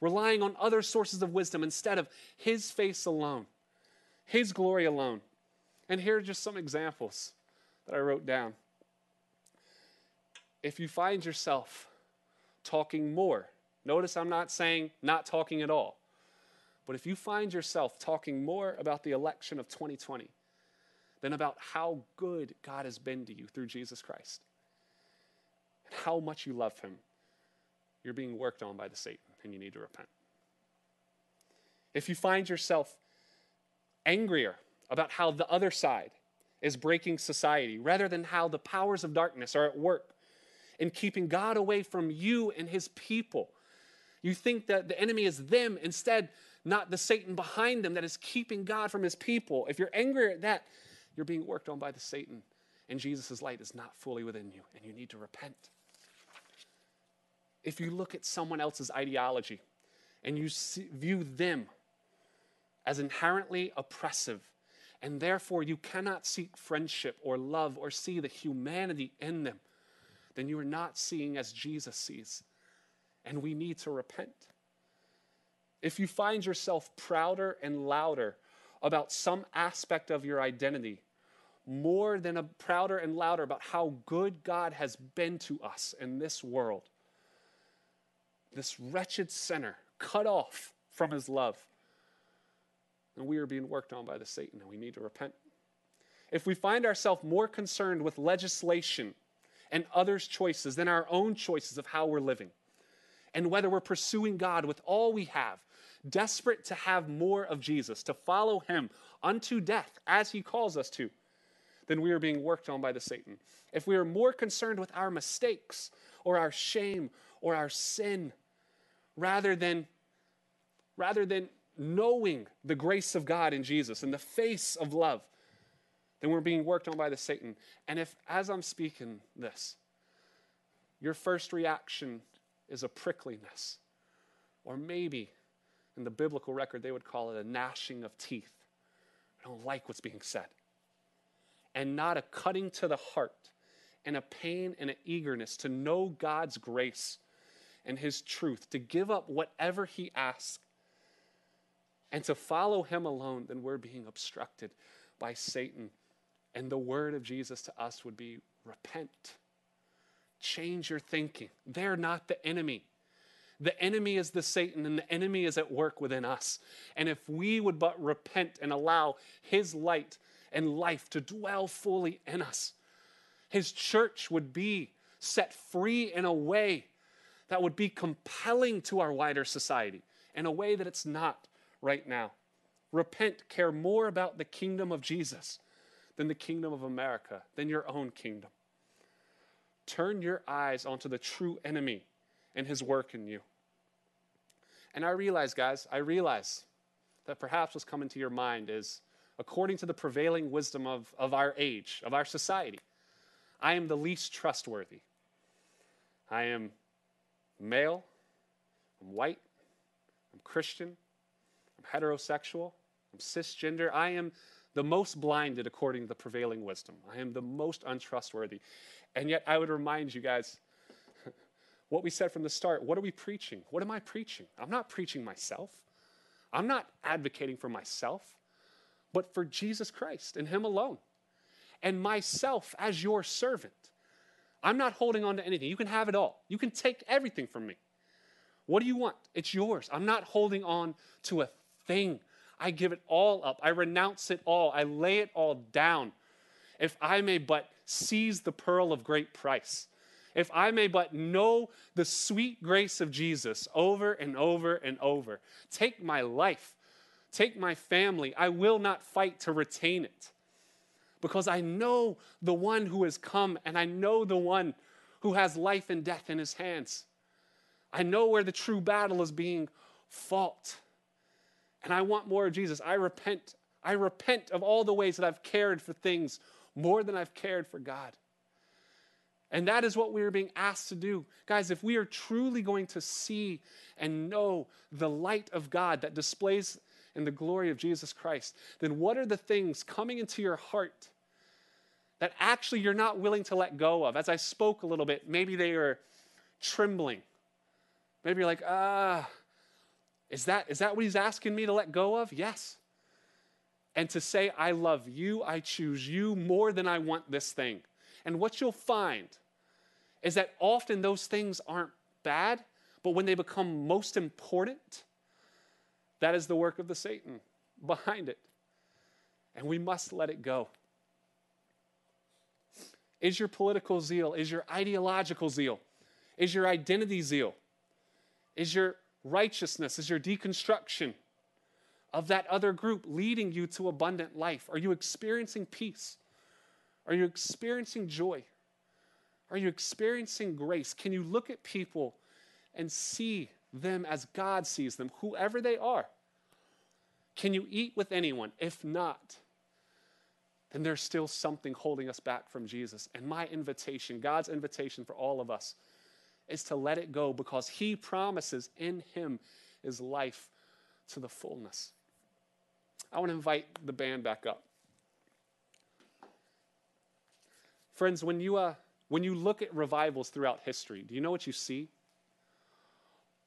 relying 0.00 0.40
on 0.40 0.56
other 0.58 0.82
sources 0.82 1.22
of 1.22 1.34
wisdom 1.34 1.62
instead 1.62 1.98
of 1.98 2.08
His 2.36 2.70
face 2.70 3.04
alone, 3.04 3.46
His 4.24 4.52
glory 4.52 4.84
alone. 4.84 5.20
And 5.88 6.00
here 6.00 6.18
are 6.18 6.22
just 6.22 6.42
some 6.42 6.56
examples 6.56 7.32
that 7.86 7.94
I 7.94 7.98
wrote 7.98 8.24
down. 8.24 8.54
If 10.62 10.78
you 10.78 10.88
find 10.88 11.24
yourself 11.24 11.88
talking 12.62 13.14
more, 13.14 13.48
notice 13.84 14.16
I'm 14.16 14.28
not 14.28 14.50
saying 14.50 14.90
not 15.02 15.26
talking 15.26 15.62
at 15.62 15.70
all, 15.70 15.97
but 16.88 16.96
if 16.96 17.06
you 17.06 17.14
find 17.14 17.52
yourself 17.52 17.98
talking 17.98 18.46
more 18.46 18.74
about 18.78 19.04
the 19.04 19.10
election 19.10 19.60
of 19.60 19.68
2020 19.68 20.30
than 21.20 21.34
about 21.34 21.54
how 21.58 21.98
good 22.16 22.54
God 22.62 22.86
has 22.86 22.98
been 22.98 23.26
to 23.26 23.36
you 23.36 23.46
through 23.46 23.66
Jesus 23.66 24.00
Christ, 24.00 24.40
and 25.84 25.94
how 26.02 26.18
much 26.18 26.46
you 26.46 26.54
love 26.54 26.78
him, 26.80 26.92
you're 28.02 28.14
being 28.14 28.38
worked 28.38 28.62
on 28.62 28.78
by 28.78 28.88
the 28.88 28.96
Satan 28.96 29.18
and 29.44 29.52
you 29.52 29.58
need 29.58 29.74
to 29.74 29.80
repent. 29.80 30.08
If 31.92 32.08
you 32.08 32.14
find 32.14 32.48
yourself 32.48 32.96
angrier 34.06 34.56
about 34.88 35.10
how 35.10 35.30
the 35.30 35.46
other 35.48 35.70
side 35.70 36.12
is 36.62 36.74
breaking 36.74 37.18
society 37.18 37.78
rather 37.78 38.08
than 38.08 38.24
how 38.24 38.48
the 38.48 38.58
powers 38.58 39.04
of 39.04 39.12
darkness 39.12 39.54
are 39.54 39.66
at 39.66 39.78
work 39.78 40.14
in 40.78 40.88
keeping 40.88 41.28
God 41.28 41.58
away 41.58 41.82
from 41.82 42.10
you 42.10 42.50
and 42.52 42.66
his 42.66 42.88
people. 42.88 43.50
You 44.22 44.32
think 44.32 44.68
that 44.68 44.88
the 44.88 44.98
enemy 44.98 45.24
is 45.24 45.48
them 45.48 45.78
instead, 45.82 46.30
not 46.68 46.90
the 46.90 46.98
Satan 46.98 47.34
behind 47.34 47.84
them 47.84 47.94
that 47.94 48.04
is 48.04 48.16
keeping 48.18 48.64
God 48.64 48.90
from 48.90 49.02
his 49.02 49.14
people. 49.14 49.66
If 49.68 49.78
you're 49.78 49.90
angry 49.92 50.32
at 50.32 50.42
that, 50.42 50.64
you're 51.16 51.24
being 51.24 51.46
worked 51.46 51.68
on 51.68 51.78
by 51.78 51.90
the 51.90 52.00
Satan, 52.00 52.42
and 52.88 53.00
Jesus' 53.00 53.42
light 53.42 53.60
is 53.60 53.74
not 53.74 53.96
fully 53.96 54.22
within 54.22 54.50
you, 54.52 54.60
and 54.76 54.84
you 54.84 54.92
need 54.92 55.10
to 55.10 55.18
repent. 55.18 55.70
If 57.64 57.80
you 57.80 57.90
look 57.90 58.14
at 58.14 58.24
someone 58.24 58.60
else's 58.60 58.90
ideology 58.90 59.60
and 60.22 60.38
you 60.38 60.48
see, 60.48 60.88
view 60.94 61.24
them 61.24 61.66
as 62.86 62.98
inherently 62.98 63.72
oppressive, 63.76 64.40
and 65.02 65.20
therefore 65.20 65.62
you 65.62 65.76
cannot 65.76 66.24
seek 66.24 66.56
friendship 66.56 67.16
or 67.22 67.36
love 67.36 67.76
or 67.78 67.90
see 67.90 68.20
the 68.20 68.28
humanity 68.28 69.12
in 69.20 69.42
them, 69.42 69.58
then 70.34 70.48
you 70.48 70.58
are 70.58 70.64
not 70.64 70.96
seeing 70.96 71.36
as 71.36 71.52
Jesus 71.52 71.96
sees. 71.96 72.42
And 73.24 73.42
we 73.42 73.54
need 73.54 73.78
to 73.78 73.90
repent. 73.90 74.30
If 75.82 76.00
you 76.00 76.06
find 76.06 76.44
yourself 76.44 76.94
prouder 76.96 77.56
and 77.62 77.86
louder 77.86 78.36
about 78.82 79.12
some 79.12 79.44
aspect 79.54 80.10
of 80.10 80.24
your 80.24 80.40
identity, 80.40 81.00
more 81.66 82.18
than 82.18 82.36
a 82.36 82.42
prouder 82.42 82.98
and 82.98 83.16
louder 83.16 83.42
about 83.42 83.62
how 83.62 83.94
good 84.06 84.42
God 84.42 84.72
has 84.72 84.96
been 84.96 85.38
to 85.40 85.60
us 85.62 85.94
in 86.00 86.18
this 86.18 86.42
world, 86.42 86.88
this 88.54 88.80
wretched 88.80 89.30
sinner 89.30 89.76
cut 89.98 90.26
off 90.26 90.72
from 90.90 91.10
his 91.10 91.28
love, 91.28 91.56
and 93.16 93.26
we 93.26 93.36
are 93.36 93.46
being 93.46 93.68
worked 93.68 93.92
on 93.92 94.04
by 94.04 94.16
the 94.16 94.26
Satan, 94.26 94.60
and 94.60 94.70
we 94.70 94.76
need 94.76 94.94
to 94.94 95.00
repent. 95.00 95.34
If 96.32 96.46
we 96.46 96.54
find 96.54 96.86
ourselves 96.86 97.22
more 97.22 97.48
concerned 97.48 98.02
with 98.02 98.18
legislation 98.18 99.14
and 99.70 99.84
others' 99.94 100.26
choices 100.26 100.76
than 100.76 100.88
our 100.88 101.06
own 101.10 101.34
choices 101.34 101.78
of 101.78 101.86
how 101.86 102.06
we're 102.06 102.20
living, 102.20 102.50
and 103.34 103.50
whether 103.50 103.68
we're 103.68 103.80
pursuing 103.80 104.36
God 104.36 104.64
with 104.64 104.80
all 104.84 105.12
we 105.12 105.26
have, 105.26 105.58
desperate 106.08 106.64
to 106.66 106.74
have 106.74 107.08
more 107.08 107.44
of 107.44 107.60
Jesus, 107.60 108.02
to 108.04 108.14
follow 108.14 108.60
Him 108.60 108.90
unto 109.22 109.60
death 109.60 109.98
as 110.06 110.30
He 110.30 110.42
calls 110.42 110.76
us 110.76 110.90
to, 110.90 111.10
then 111.86 112.00
we 112.00 112.12
are 112.12 112.18
being 112.18 112.42
worked 112.42 112.68
on 112.68 112.80
by 112.80 112.92
the 112.92 113.00
Satan. 113.00 113.36
If 113.72 113.86
we 113.86 113.96
are 113.96 114.04
more 114.04 114.32
concerned 114.32 114.78
with 114.78 114.90
our 114.94 115.10
mistakes 115.10 115.90
or 116.24 116.38
our 116.38 116.52
shame 116.52 117.10
or 117.40 117.54
our 117.54 117.68
sin 117.68 118.32
rather 119.16 119.56
than 119.56 119.86
rather 120.96 121.24
than 121.24 121.48
knowing 121.76 122.46
the 122.64 122.74
grace 122.74 123.14
of 123.14 123.24
God 123.24 123.54
in 123.54 123.62
Jesus 123.62 124.02
and 124.02 124.12
the 124.12 124.18
face 124.18 124.74
of 124.76 124.92
love, 124.92 125.22
then 126.20 126.30
we're 126.30 126.40
being 126.40 126.64
worked 126.64 126.88
on 126.88 126.96
by 126.96 127.08
the 127.08 127.16
Satan. 127.16 127.54
And 127.86 127.98
if, 127.98 128.16
as 128.28 128.50
I'm 128.50 128.62
speaking 128.62 129.20
this, 129.36 129.76
your 131.00 131.14
first 131.14 131.52
reaction 131.52 132.20
is 132.68 132.82
a 132.82 132.88
prickliness, 132.88 133.78
or 134.64 134.76
maybe 134.76 135.30
in 135.98 136.04
the 136.04 136.10
biblical 136.10 136.54
record 136.54 136.82
they 136.82 136.92
would 136.92 137.04
call 137.04 137.30
it 137.30 137.36
a 137.36 137.48
gnashing 137.48 138.04
of 138.04 138.16
teeth. 138.16 138.52
I 139.44 139.48
don't 139.48 139.64
like 139.64 139.88
what's 139.88 140.00
being 140.00 140.20
said. 140.22 140.46
And 141.74 141.94
not 141.94 142.16
a 142.16 142.22
cutting 142.22 142.70
to 142.72 142.88
the 142.88 142.96
heart 142.96 143.50
and 144.04 144.16
a 144.16 144.22
pain 144.22 144.74
and 144.78 144.90
an 144.90 144.96
eagerness 145.04 145.56
to 145.58 145.68
know 145.68 146.14
God's 146.18 146.56
grace 146.56 147.18
and 147.84 147.98
His 147.98 148.22
truth, 148.22 148.70
to 148.70 148.78
give 148.78 149.10
up 149.10 149.28
whatever 149.28 149.84
He 149.84 150.10
asks 150.14 150.60
and 152.10 152.24
to 152.24 152.34
follow 152.34 152.82
him 152.82 153.04
alone, 153.04 153.44
then 153.48 153.62
we're 153.62 153.78
being 153.78 154.06
obstructed 154.06 154.70
by 155.18 155.34
Satan. 155.34 155.90
And 156.54 156.70
the 156.70 156.78
word 156.78 157.14
of 157.14 157.22
Jesus 157.22 157.62
to 157.62 157.72
us 157.78 158.04
would 158.04 158.16
be 158.16 158.38
repent. 158.64 159.36
Change 160.40 160.90
your 160.90 161.00
thinking. 161.00 161.50
They're 161.66 161.96
not 161.96 162.28
the 162.28 162.44
enemy. 162.46 162.84
The 163.60 163.80
enemy 163.82 164.16
is 164.16 164.30
the 164.30 164.42
Satan, 164.42 164.86
and 164.86 164.98
the 164.98 165.12
enemy 165.12 165.44
is 165.44 165.58
at 165.58 165.72
work 165.72 166.00
within 166.00 166.24
us. 166.24 166.60
And 166.96 167.08
if 167.08 167.28
we 167.28 167.60
would 167.60 167.78
but 167.78 168.00
repent 168.02 168.58
and 168.62 168.72
allow 168.72 169.16
his 169.42 169.74
light 169.74 170.18
and 170.52 170.78
life 170.78 171.10
to 171.10 171.20
dwell 171.20 171.66
fully 171.66 172.20
in 172.26 172.40
us, 172.40 172.74
his 173.48 173.72
church 173.72 174.30
would 174.30 174.52
be 174.52 174.92
set 175.18 175.52
free 175.52 176.12
in 176.12 176.24
a 176.24 176.32
way 176.32 176.86
that 177.48 177.62
would 177.62 177.74
be 177.74 177.88
compelling 177.88 178.80
to 178.82 179.00
our 179.00 179.12
wider 179.12 179.44
society, 179.44 180.02
in 180.34 180.46
a 180.46 180.52
way 180.52 180.76
that 180.76 180.86
it's 180.86 181.06
not 181.06 181.48
right 181.82 182.06
now. 182.06 182.32
Repent, 182.92 183.48
care 183.48 183.72
more 183.72 184.06
about 184.06 184.38
the 184.38 184.44
kingdom 184.44 184.92
of 184.92 185.00
Jesus 185.00 185.58
than 186.16 186.28
the 186.28 186.34
kingdom 186.34 186.72
of 186.72 186.82
America, 186.82 187.42
than 187.56 187.68
your 187.68 187.88
own 187.90 188.10
kingdom. 188.10 188.50
Turn 189.86 190.22
your 190.22 190.42
eyes 190.46 190.86
onto 190.86 191.08
the 191.08 191.18
true 191.18 191.58
enemy 191.64 192.02
and 192.54 192.66
his 192.66 192.82
work 192.82 193.14
in 193.14 193.26
you. 193.26 193.40
And 194.94 195.04
I 195.04 195.10
realize, 195.10 195.54
guys, 195.54 195.86
I 195.92 195.98
realize 195.98 196.64
that 197.26 197.38
perhaps 197.38 197.74
what's 197.74 197.84
coming 197.84 198.08
to 198.08 198.18
your 198.18 198.30
mind 198.30 198.70
is 198.70 199.00
according 199.38 199.76
to 199.78 199.86
the 199.86 199.94
prevailing 199.94 200.50
wisdom 200.50 200.86
of, 200.86 201.14
of 201.18 201.34
our 201.34 201.54
age, 201.56 202.02
of 202.04 202.14
our 202.14 202.24
society, 202.24 202.80
I 203.60 203.74
am 203.74 203.88
the 203.88 203.96
least 203.96 204.32
trustworthy. 204.32 205.00
I 206.30 206.44
am 206.44 206.70
male, 207.60 208.04
I'm 209.00 209.12
white, 209.12 209.38
I'm 210.32 210.40
Christian, 210.44 210.96
I'm 211.78 212.00
heterosexual, 212.00 212.72
I'm 213.12 213.18
cisgender. 213.18 213.92
I 213.92 214.10
am 214.10 214.32
the 214.74 214.84
most 214.84 215.20
blinded 215.20 215.66
according 215.66 216.02
to 216.02 216.08
the 216.08 216.14
prevailing 216.14 216.64
wisdom. 216.64 216.96
I 217.12 217.18
am 217.20 217.32
the 217.32 217.42
most 217.42 217.84
untrustworthy. 217.86 218.60
And 219.14 219.30
yet, 219.30 219.42
I 219.46 219.58
would 219.58 219.70
remind 219.70 220.14
you 220.14 220.20
guys 220.20 220.58
what 221.88 222.04
we 222.04 222.10
said 222.10 222.32
from 222.32 222.42
the 222.42 222.50
start. 222.50 222.82
What 222.82 222.98
are 222.98 223.02
we 223.02 223.10
preaching? 223.10 223.62
What 223.70 223.82
am 223.82 223.90
I 223.90 224.00
preaching? 224.00 224.46
I'm 224.58 224.70
not 224.70 224.88
preaching 224.88 225.24
myself, 225.24 225.70
I'm 226.52 226.66
not 226.66 226.86
advocating 227.04 227.56
for 227.56 227.68
myself, 227.68 228.22
but 229.12 229.32
for 229.34 229.44
Jesus 229.44 229.90
Christ 229.90 230.36
and 230.36 230.48
Him 230.48 230.64
alone. 230.64 230.98
And 231.82 232.02
myself 232.02 232.74
as 232.78 233.02
your 233.02 233.22
servant. 233.22 233.72
I'm 234.62 234.76
not 234.76 234.94
holding 234.94 235.24
on 235.24 235.36
to 235.36 235.46
anything. 235.46 235.68
You 235.68 235.76
can 235.76 235.86
have 235.86 236.08
it 236.08 236.16
all. 236.16 236.42
You 236.48 236.58
can 236.58 236.72
take 236.72 237.04
everything 237.06 237.46
from 237.46 237.66
me. 237.66 237.76
What 238.66 238.80
do 238.80 238.86
you 238.86 238.96
want? 238.96 239.16
It's 239.34 239.54
yours. 239.54 239.88
I'm 239.92 240.04
not 240.04 240.24
holding 240.24 240.64
on 240.64 240.94
to 241.24 241.42
a 241.42 241.48
thing. 241.86 242.18
I 242.58 242.72
give 242.72 242.92
it 242.92 243.00
all 243.06 243.44
up. 243.44 243.60
I 243.62 243.68
renounce 243.68 244.30
it 244.30 244.40
all. 244.44 244.72
I 244.72 244.82
lay 244.82 245.20
it 245.20 245.30
all 245.34 245.54
down. 245.72 246.12
If 246.78 246.96
I 247.00 247.20
may 247.20 247.38
but 247.38 247.68
seize 247.86 248.40
the 248.40 248.52
pearl 248.52 248.92
of 248.92 249.04
great 249.04 249.32
price, 249.32 249.86
if 250.38 250.50
I 250.54 250.70
may 250.70 250.86
but 250.86 251.12
know 251.12 251.68
the 251.96 252.04
sweet 252.04 252.62
grace 252.62 253.00
of 253.00 253.10
Jesus 253.10 253.66
over 253.74 254.12
and 254.12 254.36
over 254.36 254.76
and 254.76 254.96
over, 255.00 255.40
take 255.70 256.02
my 256.02 256.20
life, 256.20 256.76
take 257.32 257.58
my 257.58 257.74
family. 257.74 258.34
I 258.36 258.48
will 258.48 258.78
not 258.78 259.02
fight 259.02 259.40
to 259.40 259.52
retain 259.52 260.04
it 260.04 260.30
because 261.20 261.48
I 261.48 261.60
know 261.60 262.18
the 262.40 262.54
one 262.54 262.86
who 262.86 263.02
has 263.02 263.18
come 263.18 263.58
and 263.64 263.76
I 263.76 263.84
know 263.84 264.24
the 264.24 264.36
one 264.36 264.74
who 265.20 265.32
has 265.32 265.56
life 265.56 265.90
and 265.90 266.04
death 266.04 266.30
in 266.30 266.38
his 266.38 266.52
hands. 266.52 267.04
I 267.92 268.04
know 268.04 268.28
where 268.28 268.44
the 268.44 268.52
true 268.52 268.80
battle 268.80 269.20
is 269.22 269.32
being 269.32 269.68
fought 270.08 270.76
and 271.82 271.92
I 271.92 272.02
want 272.02 272.28
more 272.28 272.46
of 272.46 272.52
Jesus. 272.52 272.80
I 272.84 272.94
repent. 272.94 273.54
I 273.82 273.92
repent 273.92 274.50
of 274.50 274.62
all 274.62 274.84
the 274.84 274.94
ways 274.94 275.16
that 275.16 275.26
I've 275.26 275.42
cared 275.42 275.82
for 275.82 275.94
things 275.94 276.38
more 276.76 277.02
than 277.02 277.16
I've 277.16 277.34
cared 277.34 277.66
for 277.66 277.78
God. 277.78 278.12
And 279.50 279.66
that 279.68 279.84
is 279.84 279.96
what 279.96 280.12
we 280.12 280.22
are 280.22 280.30
being 280.30 280.50
asked 280.56 280.90
to 280.90 280.94
do. 280.94 281.24
Guys, 281.46 281.70
if 281.70 281.82
we 281.82 281.96
are 281.96 282.04
truly 282.04 282.60
going 282.60 282.86
to 282.88 283.00
see 283.00 283.60
and 283.96 284.28
know 284.28 284.66
the 284.92 285.08
light 285.08 285.48
of 285.52 285.70
God 285.70 286.02
that 286.02 286.14
displays 286.14 286.78
in 287.14 287.24
the 287.24 287.30
glory 287.30 287.70
of 287.70 287.78
Jesus 287.78 288.12
Christ, 288.12 288.56
then 288.80 288.98
what 288.98 289.16
are 289.16 289.26
the 289.26 289.36
things 289.36 289.82
coming 289.82 290.18
into 290.18 290.42
your 290.42 290.56
heart 290.56 291.08
that 292.18 292.32
actually 292.40 292.80
you're 292.80 292.94
not 292.94 293.18
willing 293.18 293.42
to 293.44 293.54
let 293.54 293.78
go 293.78 294.04
of? 294.04 294.16
As 294.16 294.28
I 294.28 294.36
spoke 294.36 294.82
a 294.82 294.86
little 294.86 295.06
bit, 295.06 295.28
maybe 295.28 295.56
they 295.56 295.72
are 295.72 295.98
trembling. 296.60 297.22
Maybe 298.24 298.40
you're 298.40 298.46
like, 298.46 298.62
ah, 298.68 299.28
is 300.28 300.44
that, 300.44 300.66
is 300.68 300.80
that 300.80 300.94
what 300.94 301.04
he's 301.04 301.16
asking 301.16 301.54
me 301.54 301.64
to 301.64 301.72
let 301.72 301.90
go 301.90 302.16
of? 302.16 302.32
Yes. 302.32 302.76
And 303.96 304.10
to 304.10 304.20
say, 304.20 304.50
I 304.58 304.72
love 304.72 305.08
you, 305.08 305.42
I 305.42 305.60
choose 305.60 306.06
you 306.06 306.36
more 306.36 306.70
than 306.72 306.86
I 306.86 306.98
want 306.98 307.30
this 307.30 307.52
thing. 307.52 307.80
And 308.28 308.38
what 308.38 308.60
you'll 308.60 308.72
find 308.72 309.26
is 310.22 310.34
that 310.34 310.50
often 310.60 311.00
those 311.00 311.26
things 311.26 311.62
aren't 311.66 311.92
bad, 312.24 312.62
but 313.02 313.12
when 313.12 313.24
they 313.24 313.34
become 313.34 313.86
most 313.86 314.18
important, 314.18 315.04
that 316.20 316.34
is 316.34 316.46
the 316.46 316.54
work 316.54 316.78
of 316.78 316.88
the 316.88 316.94
Satan 316.94 317.40
behind 317.86 318.28
it. 318.28 318.36
And 319.56 319.66
we 319.66 319.78
must 319.78 320.12
let 320.12 320.28
it 320.28 320.42
go. 320.42 320.68
Is 323.22 323.38
your 323.38 323.48
political 323.48 323.98
zeal, 323.98 324.34
is 324.34 324.50
your 324.50 324.66
ideological 324.70 325.48
zeal, 325.48 325.80
is 326.36 326.54
your 326.54 326.68
identity 326.68 327.22
zeal, 327.22 327.54
is 328.56 328.74
your 328.74 328.96
righteousness? 329.24 329.98
Is 329.98 330.10
your 330.10 330.20
deconstruction 330.20 331.14
of 332.12 332.28
that 332.28 332.46
other 332.48 332.74
group 332.74 333.06
leading 333.08 333.52
you 333.52 333.66
to 333.68 333.88
abundant 333.88 334.36
life? 334.36 334.68
Are 334.70 334.76
you 334.76 334.92
experiencing 334.92 335.64
peace? 335.64 336.18
Are 337.08 337.14
you 337.14 337.24
experiencing 337.24 338.06
joy? 338.06 338.44
Are 339.50 339.56
you 339.56 339.66
experiencing 339.66 340.54
grace? 340.54 340.94
Can 340.94 341.12
you 341.12 341.22
look 341.22 341.48
at 341.48 341.62
people 341.62 342.14
and 342.74 342.92
see 342.92 343.50
them 343.72 344.06
as 344.06 344.26
God 344.26 344.66
sees 344.66 344.96
them, 344.96 345.10
whoever 345.20 345.60
they 345.60 345.78
are? 345.78 346.06
Can 347.34 347.54
you 347.54 347.66
eat 347.70 347.92
with 347.96 348.12
anyone? 348.12 348.52
If 348.58 348.84
not, 348.84 349.36
then 350.70 350.82
there's 350.82 351.00
still 351.00 351.26
something 351.26 351.72
holding 351.72 352.08
us 352.08 352.20
back 352.20 352.48
from 352.50 352.66
Jesus. 352.66 353.08
And 353.14 353.26
my 353.26 353.46
invitation, 353.46 354.20
God's 354.20 354.48
invitation 354.48 355.04
for 355.04 355.14
all 355.14 355.40
of 355.40 355.50
us, 355.50 355.76
is 356.48 356.62
to 356.64 356.76
let 356.76 356.98
it 356.98 357.10
go 357.10 357.32
because 357.32 357.68
He 357.68 357.96
promises 357.96 358.68
in 358.76 359.02
Him 359.14 359.38
is 359.82 360.00
life 360.00 360.50
to 361.12 361.20
the 361.20 361.28
fullness. 361.28 361.92
I 363.12 363.18
want 363.18 363.30
to 363.30 363.34
invite 363.36 363.66
the 363.86 363.92
band 363.92 364.22
back 364.22 364.44
up. 364.46 364.64
Friends, 367.98 368.22
when 368.22 368.38
you, 368.38 368.56
uh, 368.56 368.74
when 369.08 369.24
you 369.24 369.34
look 369.34 369.60
at 369.60 369.74
revivals 369.74 370.28
throughout 370.28 370.60
history, 370.64 371.02
do 371.02 371.16
you 371.16 371.20
know 371.20 371.32
what 371.32 371.48
you 371.48 371.52
see? 371.52 371.88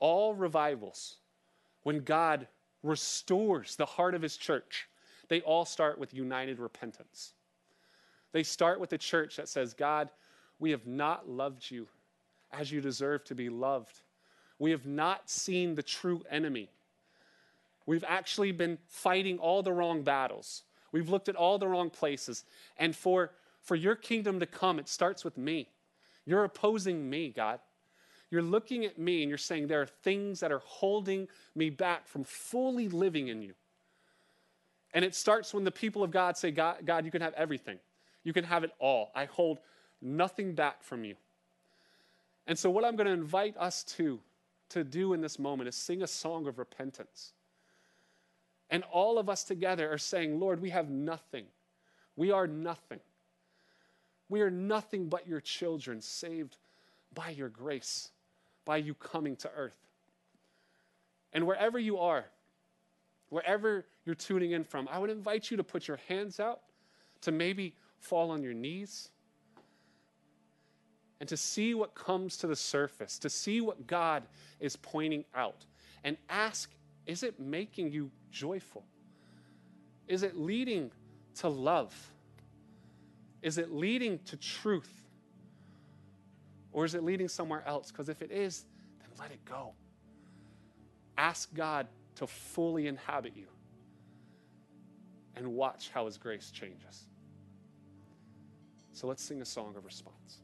All 0.01 0.33
revivals, 0.33 1.15
when 1.83 2.03
God 2.03 2.47
restores 2.83 3.77
the 3.77 3.85
heart 3.85 4.13
of 4.13 4.21
his 4.21 4.35
church, 4.35 4.89
they 5.29 5.39
all 5.39 5.63
start 5.63 5.97
with 5.97 6.13
united 6.13 6.59
repentance. 6.59 7.31
They 8.33 8.43
start 8.43 8.81
with 8.81 8.91
a 8.91 8.97
church 8.97 9.37
that 9.37 9.47
says, 9.47 9.73
God, 9.73 10.09
we 10.59 10.71
have 10.71 10.85
not 10.85 11.29
loved 11.29 11.71
you 11.71 11.87
as 12.51 12.73
you 12.73 12.81
deserve 12.81 13.23
to 13.25 13.35
be 13.35 13.47
loved. 13.47 14.01
We 14.59 14.71
have 14.71 14.85
not 14.85 15.29
seen 15.29 15.75
the 15.75 15.83
true 15.83 16.23
enemy. 16.29 16.69
We've 17.85 18.03
actually 18.05 18.51
been 18.51 18.79
fighting 18.89 19.39
all 19.39 19.63
the 19.63 19.71
wrong 19.71 20.01
battles. 20.01 20.63
We've 20.91 21.09
looked 21.09 21.29
at 21.29 21.37
all 21.37 21.57
the 21.57 21.69
wrong 21.69 21.89
places. 21.89 22.43
And 22.77 22.93
for, 22.93 23.31
for 23.61 23.75
your 23.75 23.95
kingdom 23.95 24.39
to 24.39 24.45
come, 24.45 24.79
it 24.79 24.89
starts 24.89 25.23
with 25.23 25.37
me. 25.37 25.69
You're 26.25 26.43
opposing 26.43 27.09
me, 27.09 27.29
God. 27.29 27.59
You're 28.29 28.41
looking 28.41 28.85
at 28.85 28.97
me 28.97 29.21
and 29.21 29.29
you're 29.29 29.37
saying 29.37 29.67
there 29.67 29.81
are 29.81 29.87
things 29.87 30.39
that 30.39 30.51
are 30.51 30.61
holding 30.63 31.27
me 31.53 31.69
back 31.69 32.07
from 32.07 32.23
fully 32.23 32.87
living 32.87 33.27
in 33.27 33.41
you. 33.41 33.53
And 34.93 35.03
it 35.05 35.15
starts 35.15 35.53
when 35.53 35.63
the 35.63 35.71
people 35.71 36.03
of 36.03 36.11
God 36.11 36.37
say, 36.37 36.51
God, 36.51 36.77
God, 36.85 37.05
you 37.05 37.11
can 37.11 37.21
have 37.21 37.33
everything. 37.33 37.77
You 38.23 38.33
can 38.33 38.43
have 38.43 38.63
it 38.63 38.71
all. 38.79 39.11
I 39.15 39.25
hold 39.25 39.59
nothing 40.01 40.53
back 40.53 40.83
from 40.83 41.03
you. 41.03 41.15
And 42.47 42.57
so, 42.57 42.69
what 42.69 42.83
I'm 42.83 42.95
going 42.95 43.07
to 43.07 43.13
invite 43.13 43.55
us 43.57 43.83
to, 43.95 44.19
to 44.69 44.83
do 44.83 45.13
in 45.13 45.21
this 45.21 45.39
moment 45.39 45.69
is 45.69 45.75
sing 45.75 46.01
a 46.01 46.07
song 46.07 46.47
of 46.47 46.57
repentance. 46.57 47.33
And 48.69 48.83
all 48.91 49.17
of 49.17 49.29
us 49.29 49.43
together 49.43 49.91
are 49.91 49.97
saying, 49.97 50.39
Lord, 50.39 50.61
we 50.61 50.69
have 50.69 50.89
nothing. 50.89 51.45
We 52.15 52.31
are 52.31 52.47
nothing. 52.47 52.99
We 54.31 54.39
are 54.39 54.49
nothing 54.49 55.09
but 55.09 55.27
your 55.27 55.41
children 55.41 55.99
saved 55.99 56.55
by 57.13 57.31
your 57.31 57.49
grace, 57.49 58.11
by 58.63 58.77
you 58.77 58.93
coming 58.93 59.35
to 59.35 59.51
earth. 59.53 59.75
And 61.33 61.45
wherever 61.45 61.77
you 61.77 61.97
are, 61.97 62.23
wherever 63.27 63.85
you're 64.05 64.15
tuning 64.15 64.51
in 64.51 64.63
from, 64.63 64.87
I 64.89 64.99
would 64.99 65.09
invite 65.09 65.51
you 65.51 65.57
to 65.57 65.65
put 65.65 65.85
your 65.85 65.99
hands 66.07 66.39
out, 66.39 66.61
to 67.23 67.33
maybe 67.33 67.75
fall 67.99 68.31
on 68.31 68.41
your 68.41 68.53
knees, 68.53 69.09
and 71.19 71.27
to 71.27 71.35
see 71.35 71.73
what 71.73 71.93
comes 71.93 72.37
to 72.37 72.47
the 72.47 72.55
surface, 72.55 73.19
to 73.19 73.29
see 73.29 73.59
what 73.59 73.85
God 73.85 74.23
is 74.61 74.77
pointing 74.77 75.25
out, 75.35 75.65
and 76.05 76.15
ask 76.29 76.71
is 77.05 77.23
it 77.23 77.37
making 77.37 77.91
you 77.91 78.09
joyful? 78.31 78.85
Is 80.07 80.23
it 80.23 80.37
leading 80.37 80.89
to 81.35 81.49
love? 81.49 82.10
Is 83.41 83.57
it 83.57 83.71
leading 83.71 84.19
to 84.25 84.37
truth? 84.37 84.91
Or 86.71 86.85
is 86.85 86.95
it 86.95 87.03
leading 87.03 87.27
somewhere 87.27 87.63
else? 87.67 87.91
Because 87.91 88.07
if 88.07 88.21
it 88.21 88.31
is, 88.31 88.65
then 88.99 89.09
let 89.19 89.31
it 89.31 89.43
go. 89.45 89.73
Ask 91.17 91.53
God 91.53 91.87
to 92.15 92.27
fully 92.27 92.87
inhabit 92.87 93.33
you 93.35 93.47
and 95.35 95.47
watch 95.47 95.89
how 95.89 96.05
His 96.05 96.17
grace 96.17 96.51
changes. 96.51 97.07
So 98.93 99.07
let's 99.07 99.23
sing 99.23 99.41
a 99.41 99.45
song 99.45 99.75
of 99.75 99.85
response. 99.85 100.37